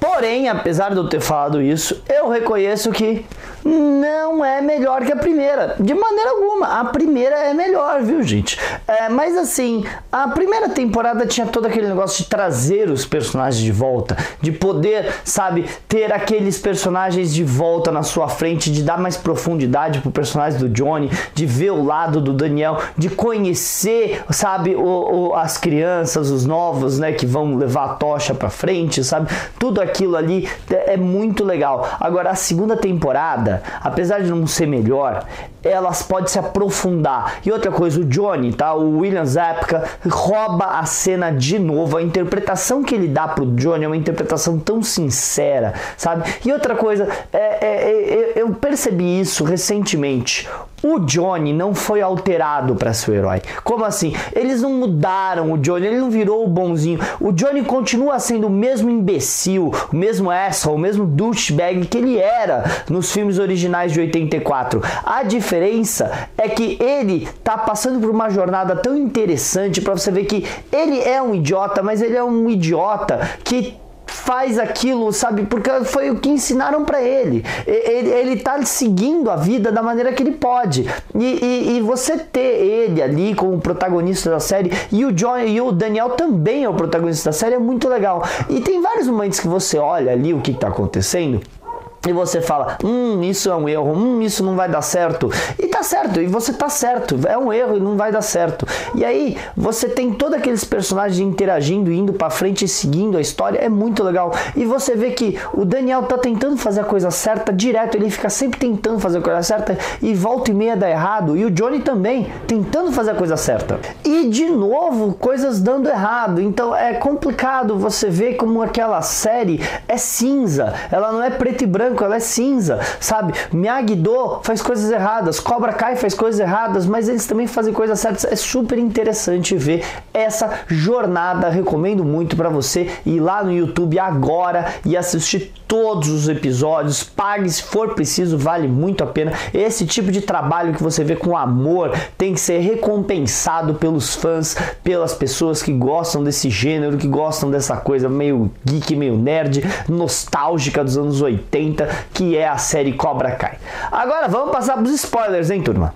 Porém, 0.00 0.48
apesar 0.48 0.90
de 0.90 0.96
eu 0.96 1.08
ter 1.08 1.20
falado 1.20 1.62
isso, 1.62 2.02
eu 2.08 2.28
reconheço 2.30 2.90
que 2.90 3.24
não 3.70 4.44
é 4.44 4.60
melhor 4.60 5.04
que 5.04 5.12
a 5.12 5.16
primeira. 5.16 5.76
De 5.78 5.94
maneira 5.94 6.30
alguma. 6.30 6.80
A 6.80 6.84
primeira 6.86 7.36
é 7.38 7.54
melhor, 7.54 8.02
viu, 8.02 8.22
gente? 8.22 8.58
É, 8.86 9.08
mas 9.08 9.36
assim, 9.36 9.84
a 10.10 10.28
primeira 10.28 10.68
temporada 10.68 11.26
tinha 11.26 11.46
todo 11.46 11.66
aquele 11.66 11.88
negócio 11.88 12.22
de 12.24 12.28
trazer 12.30 12.90
os 12.90 13.04
personagens 13.06 13.62
de 13.62 13.72
volta, 13.72 14.16
de 14.40 14.52
poder, 14.52 15.12
sabe, 15.24 15.64
ter 15.88 16.12
aqueles 16.12 16.58
personagens 16.58 17.32
de 17.32 17.44
volta 17.44 17.90
na 17.90 18.02
sua 18.02 18.28
frente, 18.28 18.70
de 18.70 18.82
dar 18.82 18.98
mais 18.98 19.16
profundidade 19.16 20.00
pro 20.00 20.10
personagem 20.10 20.58
do 20.58 20.68
Johnny, 20.68 21.10
de 21.34 21.46
ver 21.46 21.70
o 21.70 21.84
lado 21.84 22.20
do 22.20 22.32
Daniel, 22.32 22.78
de 22.96 23.08
conhecer, 23.08 24.22
sabe, 24.30 24.74
o, 24.74 24.82
o- 25.30 25.34
as 25.34 25.56
crianças, 25.56 26.30
os 26.30 26.44
novos, 26.44 26.98
né, 26.98 27.12
que 27.12 27.26
vão 27.26 27.56
levar 27.56 27.84
a 27.84 27.88
tocha 27.94 28.34
pra 28.34 28.50
frente, 28.50 29.02
sabe? 29.04 29.28
Tudo 29.58 29.80
aquilo 29.80 30.16
ali 30.16 30.48
é 30.70 30.80
é 30.90 30.96
muito 30.96 31.44
legal. 31.44 31.86
Agora, 32.00 32.30
a 32.30 32.34
segunda 32.34 32.76
temporada, 32.76 33.59
apesar 33.80 34.22
de 34.22 34.30
não 34.30 34.46
ser 34.46 34.66
melhor, 34.66 35.24
elas 35.62 36.02
podem 36.02 36.28
se 36.28 36.38
aprofundar. 36.38 37.40
E 37.44 37.52
outra 37.52 37.70
coisa, 37.70 38.00
o 38.00 38.04
Johnny, 38.04 38.52
tá? 38.52 38.74
O 38.74 38.98
William 38.98 39.24
Zapka 39.24 39.84
rouba 40.08 40.78
a 40.78 40.84
cena 40.86 41.30
de 41.30 41.58
novo. 41.58 41.96
A 41.96 42.02
interpretação 42.02 42.82
que 42.82 42.94
ele 42.94 43.08
dá 43.08 43.28
pro 43.28 43.46
Johnny 43.46 43.84
é 43.84 43.86
uma 43.86 43.96
interpretação 43.96 44.58
tão 44.58 44.82
sincera, 44.82 45.74
sabe? 45.96 46.24
E 46.44 46.52
outra 46.52 46.74
coisa, 46.74 47.08
é, 47.32 47.38
é, 47.38 48.32
é, 48.32 48.32
eu 48.36 48.50
percebi 48.54 49.20
isso 49.20 49.44
recentemente. 49.44 50.48
O 50.82 50.98
Johnny 51.00 51.52
não 51.52 51.74
foi 51.74 52.00
alterado 52.00 52.74
para 52.74 52.94
ser 52.94 53.12
herói. 53.12 53.42
Como 53.62 53.84
assim? 53.84 54.14
Eles 54.34 54.62
não 54.62 54.72
mudaram 54.72 55.52
o 55.52 55.58
Johnny, 55.58 55.86
ele 55.86 55.98
não 55.98 56.10
virou 56.10 56.44
o 56.44 56.48
bonzinho. 56.48 56.98
O 57.20 57.32
Johnny 57.32 57.62
continua 57.62 58.18
sendo 58.18 58.46
o 58.46 58.50
mesmo 58.50 58.88
imbecil, 58.88 59.72
o 59.92 59.96
mesmo 59.96 60.30
asshole, 60.30 60.76
o 60.76 60.80
mesmo 60.80 61.06
douchebag 61.06 61.86
que 61.86 61.98
ele 61.98 62.18
era 62.18 62.64
nos 62.88 63.12
filmes 63.12 63.38
originais 63.38 63.92
de 63.92 64.00
84. 64.00 64.82
A 65.04 65.22
diferença 65.22 66.28
é 66.36 66.48
que 66.48 66.78
ele 66.80 67.28
tá 67.44 67.58
passando 67.58 68.00
por 68.00 68.10
uma 68.10 68.30
jornada 68.30 68.74
tão 68.76 68.96
interessante 68.96 69.80
para 69.80 69.94
você 69.94 70.10
ver 70.10 70.24
que 70.24 70.46
ele 70.72 71.00
é 71.00 71.20
um 71.20 71.34
idiota, 71.34 71.82
mas 71.82 72.00
ele 72.00 72.16
é 72.16 72.24
um 72.24 72.48
idiota 72.48 73.20
que 73.44 73.76
faz 74.10 74.58
aquilo, 74.58 75.12
sabe? 75.12 75.44
Porque 75.44 75.70
foi 75.84 76.10
o 76.10 76.16
que 76.16 76.28
ensinaram 76.28 76.84
para 76.84 77.02
ele. 77.02 77.44
ele. 77.66 78.10
Ele 78.10 78.36
tá 78.36 78.60
seguindo 78.62 79.30
a 79.30 79.36
vida 79.36 79.72
da 79.72 79.82
maneira 79.82 80.12
que 80.12 80.22
ele 80.22 80.32
pode. 80.32 80.86
E, 81.14 81.24
e, 81.24 81.76
e, 81.76 81.80
você 81.80 82.18
ter 82.18 82.40
ele 82.40 83.02
ali 83.02 83.34
como 83.34 83.58
protagonista 83.60 84.30
da 84.30 84.40
série 84.40 84.70
e 84.92 85.04
o 85.04 85.12
John 85.12 85.38
e 85.38 85.60
o 85.60 85.72
Daniel 85.72 86.10
também 86.10 86.64
é 86.64 86.68
o 86.68 86.74
protagonista 86.74 87.30
da 87.30 87.32
série 87.32 87.54
é 87.54 87.58
muito 87.58 87.88
legal. 87.88 88.22
E 88.48 88.60
tem 88.60 88.80
vários 88.80 89.06
momentos 89.06 89.40
que 89.40 89.48
você 89.48 89.78
olha 89.78 90.12
ali 90.12 90.34
o 90.34 90.40
que, 90.40 90.52
que 90.52 90.58
tá 90.58 90.68
acontecendo 90.68 91.40
e 92.08 92.12
você 92.14 92.40
fala, 92.40 92.78
hum, 92.82 93.22
isso 93.22 93.50
é 93.50 93.54
um 93.54 93.68
erro, 93.68 93.92
hum, 93.92 94.22
isso 94.22 94.42
não 94.42 94.56
vai 94.56 94.68
dar 94.68 94.80
certo. 94.80 95.30
E 95.58 95.66
tá 95.66 95.82
certo, 95.82 96.20
e 96.20 96.26
você 96.26 96.52
tá 96.52 96.68
certo, 96.70 97.20
é 97.28 97.36
um 97.36 97.52
erro 97.52 97.76
e 97.76 97.80
não 97.80 97.94
vai 97.94 98.10
dar 98.10 98.22
certo. 98.22 98.66
E 98.94 99.04
aí 99.04 99.36
você 99.54 99.86
tem 99.86 100.10
todos 100.12 100.38
aqueles 100.38 100.64
personagens 100.64 101.20
interagindo, 101.20 101.92
indo 101.92 102.14
para 102.14 102.30
frente 102.30 102.64
e 102.64 102.68
seguindo 102.68 103.18
a 103.18 103.20
história, 103.20 103.58
é 103.58 103.68
muito 103.68 104.02
legal. 104.02 104.32
E 104.56 104.64
você 104.64 104.96
vê 104.96 105.10
que 105.10 105.38
o 105.52 105.64
Daniel 105.64 106.04
tá 106.04 106.16
tentando 106.16 106.56
fazer 106.56 106.80
a 106.80 106.84
coisa 106.84 107.10
certa 107.10 107.52
direto, 107.52 107.96
ele 107.96 108.08
fica 108.08 108.30
sempre 108.30 108.58
tentando 108.58 108.98
fazer 108.98 109.18
a 109.18 109.22
coisa 109.22 109.42
certa 109.42 109.76
e 110.00 110.14
volta 110.14 110.50
e 110.50 110.54
meia 110.54 110.76
dá 110.76 110.88
errado. 110.88 111.36
E 111.36 111.44
o 111.44 111.50
Johnny 111.50 111.80
também 111.80 112.32
tentando 112.46 112.92
fazer 112.92 113.10
a 113.10 113.14
coisa 113.14 113.36
certa. 113.36 113.78
E 114.02 114.28
de 114.28 114.48
novo, 114.48 115.14
coisas 115.14 115.60
dando 115.60 115.88
errado. 115.88 116.40
Então 116.40 116.74
é 116.74 116.94
complicado 116.94 117.76
você 117.76 118.08
ver 118.08 118.36
como 118.36 118.62
aquela 118.62 119.02
série 119.02 119.60
é 119.86 119.98
cinza, 119.98 120.72
ela 120.90 121.12
não 121.12 121.22
é 121.22 121.28
preto 121.28 121.64
e 121.64 121.66
branco 121.66 121.89
branco, 121.90 122.04
ela 122.04 122.16
é 122.16 122.20
cinza, 122.20 122.80
sabe? 122.98 123.34
Miyagi-Do 123.52 124.40
faz 124.42 124.62
coisas 124.62 124.90
erradas, 124.90 125.40
Cobra 125.40 125.72
Kai 125.72 125.96
faz 125.96 126.14
coisas 126.14 126.40
erradas, 126.40 126.86
mas 126.86 127.08
eles 127.08 127.26
também 127.26 127.46
fazem 127.46 127.72
coisas 127.72 127.98
certas. 127.98 128.24
É 128.24 128.36
super 128.36 128.78
interessante 128.78 129.56
ver 129.56 129.84
essa 130.14 130.60
jornada. 130.66 131.48
Recomendo 131.48 132.04
muito 132.04 132.36
para 132.36 132.48
você 132.48 132.90
ir 133.04 133.20
lá 133.20 133.42
no 133.42 133.52
YouTube 133.52 133.98
agora 133.98 134.74
e 134.84 134.96
assistir 134.96 135.52
todos 135.66 136.08
os 136.08 136.28
episódios. 136.28 137.04
Pague 137.04 137.48
se 137.48 137.62
for 137.62 137.94
preciso, 137.94 138.36
vale 138.36 138.66
muito 138.66 139.04
a 139.04 139.06
pena. 139.06 139.32
Esse 139.54 139.86
tipo 139.86 140.10
de 140.10 140.20
trabalho 140.20 140.74
que 140.74 140.82
você 140.82 141.04
vê 141.04 141.14
com 141.14 141.36
amor 141.36 141.92
tem 142.18 142.34
que 142.34 142.40
ser 142.40 142.58
recompensado 142.58 143.74
pelos 143.74 144.14
fãs, 144.14 144.56
pelas 144.82 145.14
pessoas 145.14 145.62
que 145.62 145.72
gostam 145.72 146.24
desse 146.24 146.50
gênero, 146.50 146.96
que 146.96 147.06
gostam 147.06 147.50
dessa 147.50 147.76
coisa 147.76 148.08
meio 148.08 148.50
geek, 148.64 148.96
meio 148.96 149.16
nerd, 149.16 149.62
nostálgica 149.88 150.82
dos 150.82 150.98
anos 150.98 151.22
80 151.22 151.79
que 152.12 152.36
é 152.36 152.48
a 152.48 152.58
série 152.58 152.92
Cobra 152.92 153.32
Kai. 153.32 153.58
Agora 153.90 154.28
vamos 154.28 154.52
passar 154.52 154.74
para 154.74 154.82
os 154.82 154.92
spoilers, 154.92 155.50
hein, 155.50 155.62
turma? 155.62 155.94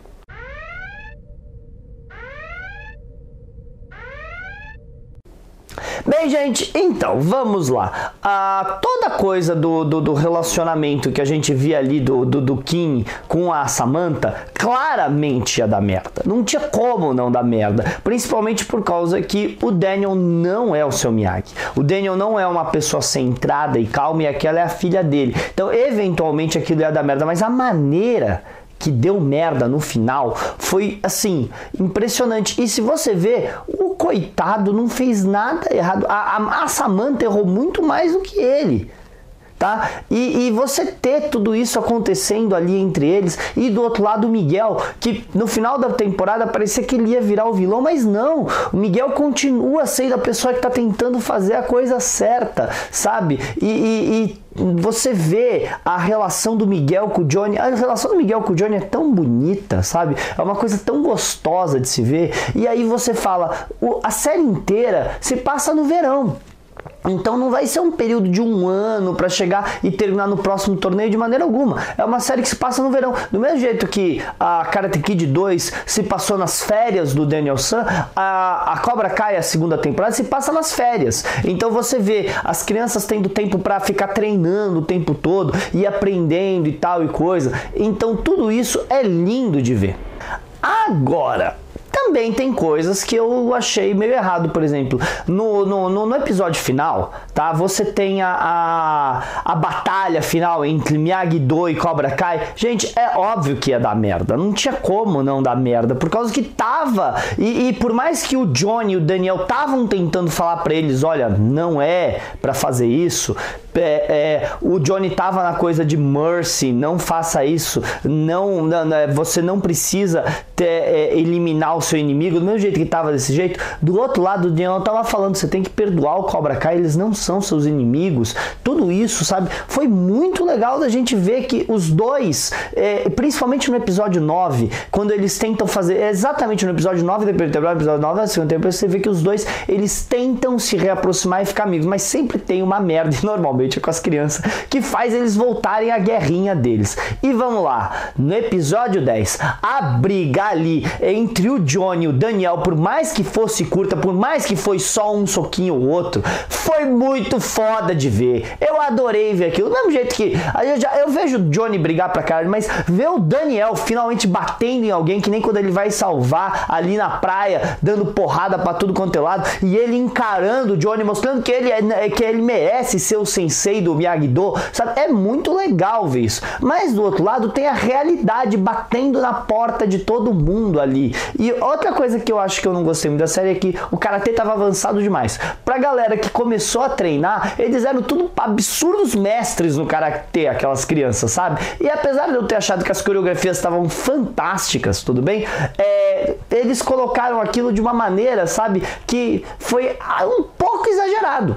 Bem, 6.07 6.29
gente, 6.29 6.71
então 6.75 7.21
vamos 7.21 7.69
lá. 7.69 8.13
Ah, 8.23 8.79
toda 8.81 9.11
coisa 9.11 9.55
do, 9.55 9.85
do, 9.85 10.01
do, 10.01 10.15
relacionamento 10.15 11.11
que 11.11 11.21
a 11.21 11.25
gente 11.25 11.53
via 11.55 11.79
ali 11.79 12.01
do, 12.01 12.25
do, 12.25 12.41
do, 12.41 12.57
Kim 12.59 13.05
com 13.27 13.53
a 13.53 13.67
Samantha 13.67 14.35
claramente 14.55 15.59
ia 15.59 15.67
dar 15.67 15.81
merda. 15.81 16.23
Não 16.25 16.45
tinha 16.45 16.63
como 16.63 17.13
não 17.15 17.31
dar 17.31 17.43
merda. 17.43 17.85
Principalmente 18.03 18.65
por 18.65 18.83
causa 18.83 19.21
que 19.21 19.59
o 19.63 19.71
Daniel 19.71 20.15
não 20.15 20.75
é 20.75 20.85
o 20.85 20.93
seu 20.93 21.11
Miyagi. 21.11 21.55
O 21.75 21.83
Daniel 21.83 22.17
não 22.17 22.39
é 22.39 22.47
uma 22.47 22.67
pessoa 22.67 23.03
centrada 23.03 23.79
e 23.79 23.87
calma 23.87 24.25
e 24.25 24.27
aquela 24.27 24.61
é 24.61 24.63
a 24.63 24.69
filha 24.69 25.03
dele. 25.03 25.35
Então, 25.53 25.73
eventualmente 25.73 26.59
aquilo 26.59 26.81
ia 26.81 26.93
dar 26.93 27.03
merda, 27.03 27.25
mas 27.25 27.43
a 27.43 27.51
maneira 27.51 28.43
que 28.79 28.91
deu 28.91 29.21
merda 29.21 29.67
no 29.67 29.81
final 29.81 30.37
foi 30.59 30.99
assim 31.03 31.49
impressionante. 31.79 32.63
E 32.63 32.69
se 32.69 32.81
você 32.81 33.15
vê, 33.15 33.51
o 33.67 33.91
coitado 33.91 34.73
não 34.73 34.89
fez 34.89 35.25
nada 35.25 35.75
errado. 35.75 36.07
A, 36.09 36.37
a, 36.37 36.65
a 36.65 36.69
Samantha 36.69 37.25
errou 37.25 37.47
muito 37.47 37.83
mais 37.83 38.13
do 38.13 38.21
que 38.21 38.39
ele. 38.39 38.91
Tá? 39.65 40.03
E, 40.11 40.49
e, 40.49 40.51
você 40.51 40.85
ter 40.85 41.31
tudo 41.31 41.57
isso 41.57 41.79
acontecendo 41.79 42.55
ali 42.55 42.77
entre 42.77 43.07
eles 43.09 43.39
e 43.57 43.71
do 43.71 43.81
outro 43.81 44.03
lado 44.03 44.27
o 44.27 44.31
Miguel, 44.31 44.77
que 45.01 45.25
no 45.35 45.47
final 45.47 45.79
da 45.79 45.89
temporada 45.89 46.47
parecia 46.47 46.85
que 46.85 46.97
ele 46.97 47.13
ia 47.13 47.23
virar 47.23 47.47
o 47.47 47.55
vilão, 47.55 47.81
mas 47.81 48.05
não, 48.05 48.47
o 48.71 48.77
Miguel 48.77 49.13
continua 49.13 49.87
sendo 49.87 50.17
a 50.17 50.19
pessoa 50.19 50.53
que 50.53 50.59
está 50.59 50.69
tentando 50.69 51.19
fazer 51.19 51.55
a 51.55 51.63
coisa 51.63 51.99
certa, 51.99 52.69
sabe? 52.91 53.41
E, 53.59 53.65
e, 53.67 54.39
e, 54.61 54.83
você 54.83 55.15
vê 55.15 55.71
a 55.83 55.97
relação 55.97 56.59
do 56.59 56.67
Miguel 56.67 57.09
com 57.09 57.23
o 57.23 57.25
Johnny, 57.25 57.57
a 57.57 57.71
relação 57.71 58.11
do 58.11 58.19
Miguel 58.19 58.43
com 58.43 58.53
o 58.53 58.55
Johnny 58.55 58.77
é 58.77 58.81
tão 58.81 59.11
bonita, 59.11 59.83
sabe? 59.83 60.15
É 60.37 60.43
uma 60.43 60.57
coisa 60.57 60.77
tão 60.77 61.03
gostosa 61.03 61.81
de 61.81 61.89
se 61.89 62.03
ver. 62.03 62.35
E 62.55 62.69
aí 62.69 62.85
você 62.85 63.15
fala, 63.15 63.67
a 64.03 64.11
série 64.11 64.43
inteira 64.43 65.17
se 65.23 65.39
passa 65.39 65.75
no 65.75 65.85
verão. 65.85 66.37
Então 67.09 67.37
não 67.37 67.51
vai 67.51 67.67
ser 67.67 67.81
um 67.81 67.93
período 67.93 68.29
de 68.29 68.41
um 68.41 68.67
ano 68.67 69.15
para 69.15 69.29
chegar 69.29 69.79
e 69.83 69.91
terminar 69.91 70.27
no 70.27 70.39
próximo 70.39 70.77
torneio 70.77 71.11
de 71.11 71.17
maneira 71.17 71.45
alguma. 71.45 71.77
É 71.99 72.05
uma 72.05 72.19
série 72.19 72.41
que 72.41 72.49
se 72.49 72.57
passa 72.57 72.83
no 72.83 72.91
verão. 72.91 73.15
Do 73.31 73.39
mesmo 73.39 73.59
jeito 73.59 73.87
que 73.87 74.23
a 74.41 74.65
Karate 74.71 74.99
Kid 74.99 75.27
2 75.27 75.73
se 75.85 76.03
passou 76.03 76.39
nas 76.39 76.63
férias 76.63 77.13
do 77.13 77.27
Daniel 77.27 77.59
San, 77.59 77.85
a, 78.17 78.73
a 78.73 78.79
Cobra 78.79 79.11
Kai, 79.11 79.37
a 79.37 79.43
segunda 79.43 79.77
temporada, 79.77 80.15
se 80.15 80.25
passa 80.25 80.51
nas 80.51 80.73
férias. 80.73 81.25
Então 81.45 81.71
você 81.71 81.99
vê 81.99 82.31
as 82.43 82.63
crianças 82.63 83.05
tendo 83.05 83.29
tempo 83.29 83.59
para 83.59 83.81
ficar 83.81 84.09
treinando 84.09 84.79
o 84.79 84.83
tempo 84.83 85.15
todo 85.15 85.53
e 85.75 85.87
aprendendo 85.87 86.69
e 86.69 86.73
tal 86.73 87.05
e 87.05 87.09
coisa. 87.09 87.53
Então 87.75 88.17
tudo 88.17 88.51
isso 88.51 88.81
é 88.89 89.03
lindo 89.03 89.61
de 89.61 89.75
ver. 89.75 89.97
Agora, 90.63 91.59
também 92.05 92.33
tem 92.33 92.53
coisas 92.53 93.03
que 93.03 93.17
eu 93.17 93.55
achei 93.55 93.95
meio 93.95 94.13
errado, 94.13 94.51
por 94.51 94.63
exemplo, 94.63 95.01
no, 95.27 95.65
no, 95.65 96.07
no 96.07 96.17
episódio 96.17 96.61
final, 96.61 97.15
tá? 97.33 97.53
Você 97.53 97.85
tem 97.85 98.21
a, 98.21 98.37
a, 98.39 99.23
a 99.45 99.55
batalha 99.55 100.21
final 100.21 100.65
entre 100.67 100.99
Miyagi-Do 100.99 101.71
e 101.71 101.75
Cobra 101.75 102.11
Kai. 102.11 102.49
Gente, 102.55 102.93
é 102.99 103.17
óbvio 103.17 103.57
que 103.57 103.71
ia 103.71 103.81
dar 103.81 103.97
merda. 103.97 104.37
Não 104.37 104.53
tinha 104.53 104.75
como 104.75 105.23
não 105.23 105.43
dar 105.43 105.57
merda, 105.57 105.95
por 105.95 106.11
causa 106.11 106.33
que 106.33 106.43
tava. 106.43 107.15
E, 107.39 107.69
e 107.69 107.73
por 107.73 107.93
mais 107.93 108.23
que 108.23 108.37
o 108.37 108.47
Johnny 108.47 108.93
e 108.93 108.97
o 108.97 109.01
Daniel 109.01 109.37
estavam 109.37 109.87
tentando 109.87 110.31
falar 110.31 110.59
para 110.59 110.75
eles, 110.75 111.03
olha, 111.03 111.31
não 111.31 111.81
é 111.81 112.21
para 112.41 112.53
fazer 112.53 112.87
isso, 112.87 113.35
é, 113.77 113.81
é, 113.83 114.51
o 114.61 114.79
Johnny 114.79 115.11
tava 115.11 115.43
na 115.43 115.55
coisa 115.55 115.85
de 115.85 115.97
mercy, 115.97 116.73
não 116.73 116.99
faça 116.99 117.45
isso, 117.45 117.83
não, 118.05 118.63
não, 118.63 118.85
não 118.85 119.15
você 119.15 119.43
não 119.43 119.61
precisa 119.61 120.25
ter, 120.55 120.65
é, 120.65 121.19
eliminar 121.19 121.77
o 121.77 121.81
seu 121.81 121.99
inimigo, 121.99 122.39
do 122.39 122.45
mesmo 122.45 122.61
jeito 122.61 122.79
que 122.79 122.87
tava 122.87 123.13
desse 123.13 123.33
jeito. 123.35 123.59
Do 123.83 123.99
outro 123.99 124.23
lado, 124.23 124.49
o 124.49 124.51
Daniel 124.51 124.81
tava 124.81 125.05
falando, 125.05 125.37
você 125.37 125.49
tem 125.49 125.63
que 125.63 125.71
perdoar 125.71 126.19
o 126.19 126.25
Cobra 126.25 126.57
Kai, 126.57 126.77
eles 126.77 126.97
não 126.97 127.13
são 127.13 127.41
seus 127.41 127.67
inimigos. 127.67 128.35
Tudo 128.63 128.91
isso, 128.91 129.25
sabe? 129.25 129.49
Foi 129.69 129.89
muito 129.89 130.45
legal 130.45 130.79
da 130.79 130.89
gente 130.89 131.17
ver 131.17 131.43
que 131.45 131.65
os 131.69 131.91
dois, 131.91 132.53
é, 132.75 133.09
principalmente 133.11 133.71
no 133.71 133.77
episódio 133.77 134.21
9, 134.21 134.71
quando 134.91 135.13
eles 135.13 135.39
tentam 135.39 135.67
fazer, 135.67 136.03
exatamente 136.03 136.65
no 136.65 136.73
episódio 136.73 137.05
9 137.05 137.27
depois 137.27 137.51
do 137.51 137.59
episódio 137.59 138.01
9, 138.01 138.21
na 138.21 138.27
segunda 138.27 138.55
temporada, 138.55 138.73
você 138.73 138.89
vê 138.89 139.01
que 139.01 139.09
os 139.09 139.23
dois, 139.23 139.47
eles 139.69 140.05
tentam 140.05 140.59
se 140.59 140.77
reaproximar 140.77 141.43
e 141.43 141.45
ficar 141.45 141.65
amigos, 141.65 141.87
mas 141.87 142.03
sempre 142.03 142.39
tem 142.39 142.63
uma 142.63 142.81
merda, 142.81 143.17
normalmente 143.23 143.64
com 143.81 143.91
as 143.91 144.01
crianças, 144.01 144.45
que 144.69 144.81
faz 144.81 145.15
eles 145.15 145.37
voltarem 145.37 145.91
à 145.91 145.99
guerrinha 145.99 146.55
deles. 146.55 146.97
E 147.23 147.33
vamos 147.33 147.63
lá, 147.63 148.13
no 148.17 148.33
episódio 148.35 149.05
10, 149.05 149.39
a 149.63 149.83
briga 149.83 150.45
ali 150.45 150.87
entre 151.01 151.51
o 151.51 151.59
Johnny 151.59 152.05
e 152.05 152.09
o 152.09 152.13
Daniel, 152.13 152.59
por 152.59 152.77
mais 152.77 153.13
que 153.13 153.25
fosse 153.25 153.65
curta, 153.65 153.97
por 153.97 154.13
mais 154.13 154.45
que 154.45 154.57
foi 154.57 154.79
só 154.79 155.15
um 155.15 155.27
soquinho 155.27 155.75
ou 155.75 155.89
outro, 155.89 156.23
foi 156.49 156.85
muito 156.85 157.41
foda 157.41 157.95
de 157.95 158.09
ver. 158.09 158.47
Eu 158.61 158.81
adorei 158.81 159.35
ver 159.35 159.47
aquilo. 159.47 159.69
Do 159.69 159.75
mesmo 159.75 159.91
jeito 159.91 160.15
que 160.15 160.33
eu, 160.33 160.81
já, 160.81 160.97
eu 160.99 161.09
vejo 161.09 161.39
o 161.39 161.51
Johnny 161.51 161.79
brigar 161.79 162.13
pra 162.13 162.23
caralho, 162.23 162.51
mas 162.51 162.69
ver 162.87 163.09
o 163.09 163.19
Daniel 163.19 163.77
finalmente 163.77 164.27
batendo 164.27 164.85
em 164.85 164.91
alguém, 164.91 165.21
que 165.21 165.31
nem 165.31 165.41
quando 165.41 165.57
ele 165.57 165.71
vai 165.71 165.91
salvar 165.91 166.67
ali 166.69 166.97
na 166.97 167.09
praia, 167.11 167.79
dando 167.83 168.07
porrada 168.07 168.59
pra 168.59 168.75
tudo 168.75 168.93
quanto 168.93 169.17
é 169.17 169.21
lado, 169.21 169.49
e 169.63 169.77
ele 169.77 169.97
encarando 169.97 170.75
o 170.75 170.77
Johnny, 170.77 171.05
mostrando 171.05 171.43
que 171.43 171.51
ele, 171.51 171.71
é, 171.71 172.09
que 172.09 172.23
ele 172.23 172.43
merece 172.43 172.99
ser 172.99 173.17
o 173.17 173.27
sensei 173.55 173.81
do 173.81 173.95
Miyagi-Do, 173.95 174.55
sabe? 174.73 175.01
É 175.01 175.09
muito 175.09 175.55
legal 175.55 176.09
ver 176.09 176.21
isso. 176.21 176.43
Mas 176.61 176.93
do 176.93 177.03
outro 177.03 177.23
lado 177.23 177.51
tem 177.51 177.69
a 177.69 177.73
realidade 177.73 178.57
batendo 178.57 179.21
na 179.21 179.33
porta 179.33 179.87
de 179.87 180.01
todo 180.01 180.35
mundo 180.35 180.81
ali. 180.81 181.15
E 181.39 181.53
outra 181.53 181.93
coisa 181.93 182.19
que 182.19 182.33
eu 182.33 182.39
acho 182.39 182.61
que 182.61 182.67
eu 182.67 182.73
não 182.73 182.83
gostei 182.83 183.11
muito 183.11 183.21
da 183.21 183.27
série 183.27 183.53
é 183.53 183.55
que 183.55 183.79
o 183.91 183.97
karatê 183.97 184.33
tava 184.33 184.53
avançado 184.53 185.01
demais. 185.01 185.39
Pra 185.65 185.79
galera 185.79 186.17
que 186.17 186.29
começou 186.29 186.83
a 186.83 186.89
treinar, 186.89 187.55
eles 187.59 187.85
eram 187.85 188.03
tudo 188.03 188.31
absurdos 188.37 189.15
mestres 189.15 189.77
no 189.77 189.87
karatê, 189.87 190.49
aquelas 190.49 190.85
crianças, 190.85 191.31
sabe? 191.31 191.61
E 191.81 191.89
apesar 191.89 192.29
de 192.29 192.35
eu 192.35 192.47
ter 192.47 192.57
achado 192.57 192.85
que 192.85 192.91
as 192.91 193.01
coreografias 193.01 193.57
estavam 193.57 193.89
fantásticas, 193.89 195.03
tudo 195.03 195.23
bem? 195.23 195.47
É, 195.79 196.35
eles 196.51 196.83
colocaram 196.83 197.41
aquilo 197.41 197.73
de 197.73 197.81
uma 197.81 197.93
maneira, 197.93 198.47
sabe, 198.47 198.83
que 199.07 199.45
foi 199.59 199.97
um 200.27 200.43
pouco 200.43 200.89
exagerado. 200.89 201.57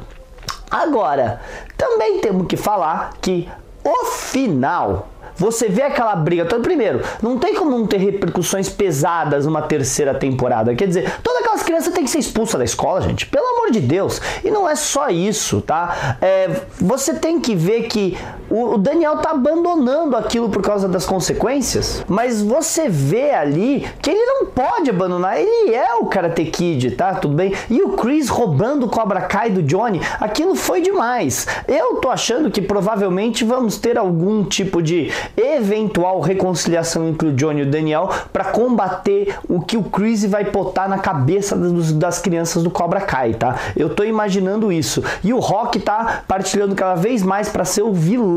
Agora, 0.69 1.41
também 1.77 2.19
temos 2.19 2.47
que 2.47 2.57
falar 2.57 3.13
que 3.21 3.47
o 3.83 4.05
final 4.05 5.07
você 5.37 5.69
vê 5.69 5.83
aquela 5.83 6.15
briga 6.15 6.45
toda. 6.45 6.63
Primeiro, 6.63 7.01
não 7.21 7.37
tem 7.37 7.53
como 7.53 7.69
não 7.69 7.85
ter 7.85 7.97
repercussões 7.97 8.67
pesadas 8.67 9.45
numa 9.45 9.61
terceira 9.61 10.13
temporada. 10.13 10.75
Quer 10.75 10.87
dizer, 10.87 11.19
todas 11.21 11.41
aquelas 11.41 11.63
crianças 11.63 11.93
têm 11.93 12.03
que 12.03 12.09
ser 12.09 12.19
expulsas 12.19 12.57
da 12.57 12.65
escola, 12.65 13.01
gente. 13.01 13.27
Pelo 13.27 13.45
amor 13.45 13.71
de 13.71 13.79
Deus. 13.79 14.19
E 14.43 14.49
não 14.49 14.67
é 14.67 14.75
só 14.75 15.09
isso, 15.09 15.61
tá? 15.61 16.17
É, 16.21 16.61
você 16.81 17.13
tem 17.13 17.39
que 17.39 17.55
ver 17.55 17.83
que 17.83 18.17
o, 18.49 18.77
Daniel 18.77 19.17
tá 19.17 19.31
abandonando 19.31 20.15
aquilo 20.15 20.49
por 20.49 20.61
causa 20.61 20.87
das 20.87 21.05
consequências. 21.05 22.03
Mas 22.07 22.41
você 22.41 22.87
vê 22.87 23.31
ali 23.31 23.87
que 24.01 24.09
ele 24.09 24.25
não 24.25 24.45
pode 24.45 24.89
abandonar. 24.89 25.39
Ele 25.39 25.73
é 25.73 25.95
o 25.95 26.05
Karate 26.05 26.45
Kid, 26.45 26.91
tá? 26.91 27.15
Tudo 27.15 27.35
bem? 27.35 27.53
E 27.69 27.81
o 27.81 27.89
Chris 27.89 28.29
roubando 28.29 28.85
o 28.85 28.89
Cobra 28.89 29.21
Kai 29.21 29.49
do 29.49 29.61
Johnny. 29.61 30.01
Aquilo 30.19 30.55
foi 30.55 30.81
demais. 30.81 31.47
Eu 31.67 31.95
tô 31.95 32.09
achando 32.09 32.49
que 32.49 32.61
provavelmente 32.61 33.43
vamos 33.43 33.77
ter 33.77 33.97
algum 33.97 34.43
tipo 34.43 34.81
de 34.81 35.11
eventual 35.35 36.19
reconciliação 36.21 37.07
entre 37.07 37.29
o 37.29 37.33
Johnny 37.33 37.61
e 37.61 37.63
o 37.63 37.69
Daniel 37.69 38.09
para 38.31 38.45
combater 38.45 39.35
o 39.47 39.61
que 39.61 39.77
o 39.77 39.83
Chris 39.83 40.23
vai 40.25 40.45
botar 40.45 40.87
na 40.87 40.99
cabeça 40.99 41.55
das, 41.55 41.91
das 41.91 42.19
crianças 42.19 42.63
do 42.63 42.71
Cobra 42.71 43.01
Kai, 43.01 43.33
tá? 43.33 43.55
Eu 43.75 43.89
tô 43.89 44.03
imaginando 44.03 44.71
isso. 44.71 45.03
E 45.23 45.33
o 45.33 45.39
Rock 45.39 45.79
tá 45.79 46.23
partilhando 46.27 46.75
cada 46.75 46.95
vez 46.95 47.23
mais 47.23 47.49
para 47.49 47.65
ser 47.65 47.81
o 47.81 47.93
vilão 47.93 48.36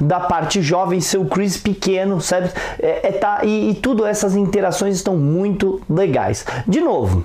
da 0.00 0.20
parte 0.20 0.62
jovem, 0.62 1.00
ser 1.00 1.18
o 1.18 1.26
Chris 1.26 1.56
pequeno, 1.56 2.20
sabe? 2.20 2.50
É, 2.78 3.08
é 3.08 3.12
tá, 3.12 3.40
e, 3.44 3.70
e 3.70 3.74
tudo 3.74 4.06
essas 4.06 4.36
interações 4.36 4.96
estão 4.96 5.16
muito 5.16 5.80
legais. 5.88 6.44
De 6.66 6.80
novo, 6.80 7.24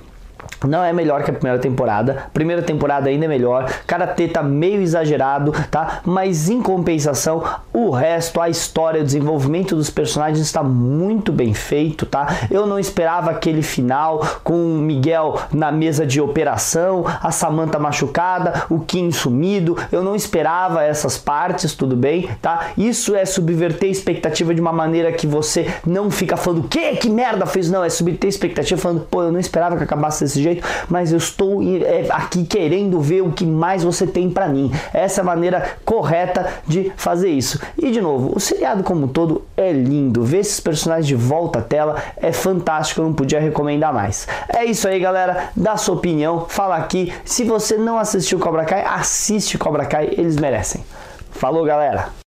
não 0.66 0.82
é 0.82 0.92
melhor 0.92 1.22
que 1.22 1.30
a 1.30 1.34
primeira 1.34 1.58
temporada. 1.58 2.28
Primeira 2.32 2.62
temporada 2.62 3.08
ainda 3.08 3.24
é 3.24 3.28
melhor. 3.28 3.70
Karate 3.86 4.28
tá 4.28 4.42
meio 4.42 4.80
exagerado, 4.80 5.52
tá? 5.70 6.00
Mas 6.04 6.48
em 6.48 6.60
compensação, 6.62 7.42
o 7.72 7.90
resto, 7.90 8.40
a 8.40 8.48
história, 8.48 9.00
o 9.00 9.04
desenvolvimento 9.04 9.76
dos 9.76 9.90
personagens 9.90 10.40
está 10.40 10.62
muito 10.62 11.32
bem 11.32 11.54
feito, 11.54 12.06
tá? 12.06 12.26
Eu 12.50 12.66
não 12.66 12.78
esperava 12.78 13.30
aquele 13.30 13.62
final 13.62 14.24
com 14.42 14.54
o 14.54 14.78
Miguel 14.78 15.38
na 15.52 15.70
mesa 15.72 16.06
de 16.06 16.20
operação, 16.20 17.04
a 17.06 17.30
Samantha 17.30 17.78
machucada, 17.78 18.64
o 18.68 18.80
Kim 18.80 19.10
sumido. 19.10 19.76
Eu 19.90 20.02
não 20.02 20.14
esperava 20.14 20.82
essas 20.82 21.16
partes, 21.18 21.74
tudo 21.74 21.96
bem, 21.96 22.28
tá? 22.40 22.68
Isso 22.76 23.14
é 23.14 23.24
subverter 23.24 23.88
a 23.88 23.92
expectativa 23.92 24.54
de 24.54 24.60
uma 24.60 24.72
maneira 24.72 25.12
que 25.12 25.26
você 25.26 25.72
não 25.86 26.10
fica 26.10 26.36
falando 26.36 26.68
que 26.68 26.96
que 26.96 27.08
merda 27.08 27.46
fez, 27.46 27.70
não, 27.70 27.84
é 27.84 27.88
subverter 27.88 28.28
a 28.28 28.30
expectativa 28.30 28.80
falando, 28.80 29.06
pô, 29.10 29.22
eu 29.22 29.32
não 29.32 29.40
esperava 29.40 29.76
que 29.76 29.84
acabasse 29.84 30.24
desse 30.36 30.42
jeito 30.42 30.66
mas 30.88 31.12
eu 31.12 31.18
estou 31.18 31.62
é, 31.62 32.06
aqui 32.10 32.44
querendo 32.44 33.00
ver 33.00 33.22
o 33.22 33.32
que 33.32 33.44
mais 33.44 33.82
você 33.82 34.06
tem 34.06 34.30
para 34.30 34.48
mim. 34.48 34.70
Essa 34.92 35.20
é 35.20 35.22
a 35.22 35.24
maneira 35.24 35.76
correta 35.84 36.46
de 36.66 36.92
fazer 36.96 37.30
isso. 37.30 37.60
E 37.78 37.90
de 37.90 38.00
novo, 38.00 38.32
o 38.34 38.40
seriado 38.40 38.82
como 38.82 39.04
um 39.04 39.08
todo 39.08 39.42
é 39.56 39.72
lindo. 39.72 40.24
Ver 40.24 40.38
esses 40.38 40.60
personagens 40.60 41.06
de 41.06 41.14
volta 41.14 41.60
à 41.60 41.62
tela 41.62 41.96
é 42.16 42.32
fantástico, 42.32 43.00
eu 43.00 43.04
não 43.04 43.14
podia 43.14 43.40
recomendar 43.40 43.92
mais. 43.92 44.26
É 44.48 44.64
isso 44.64 44.86
aí, 44.86 44.98
galera. 44.98 45.50
Dá 45.56 45.76
sua 45.76 45.94
opinião, 45.94 46.46
fala 46.48 46.76
aqui. 46.76 47.12
Se 47.24 47.44
você 47.44 47.76
não 47.76 47.98
assistiu 47.98 48.38
Cobra 48.38 48.64
Kai, 48.64 48.84
assiste 48.84 49.58
Cobra 49.58 49.86
Kai, 49.86 50.08
eles 50.12 50.36
merecem. 50.36 50.84
Falou, 51.30 51.64
galera! 51.64 52.25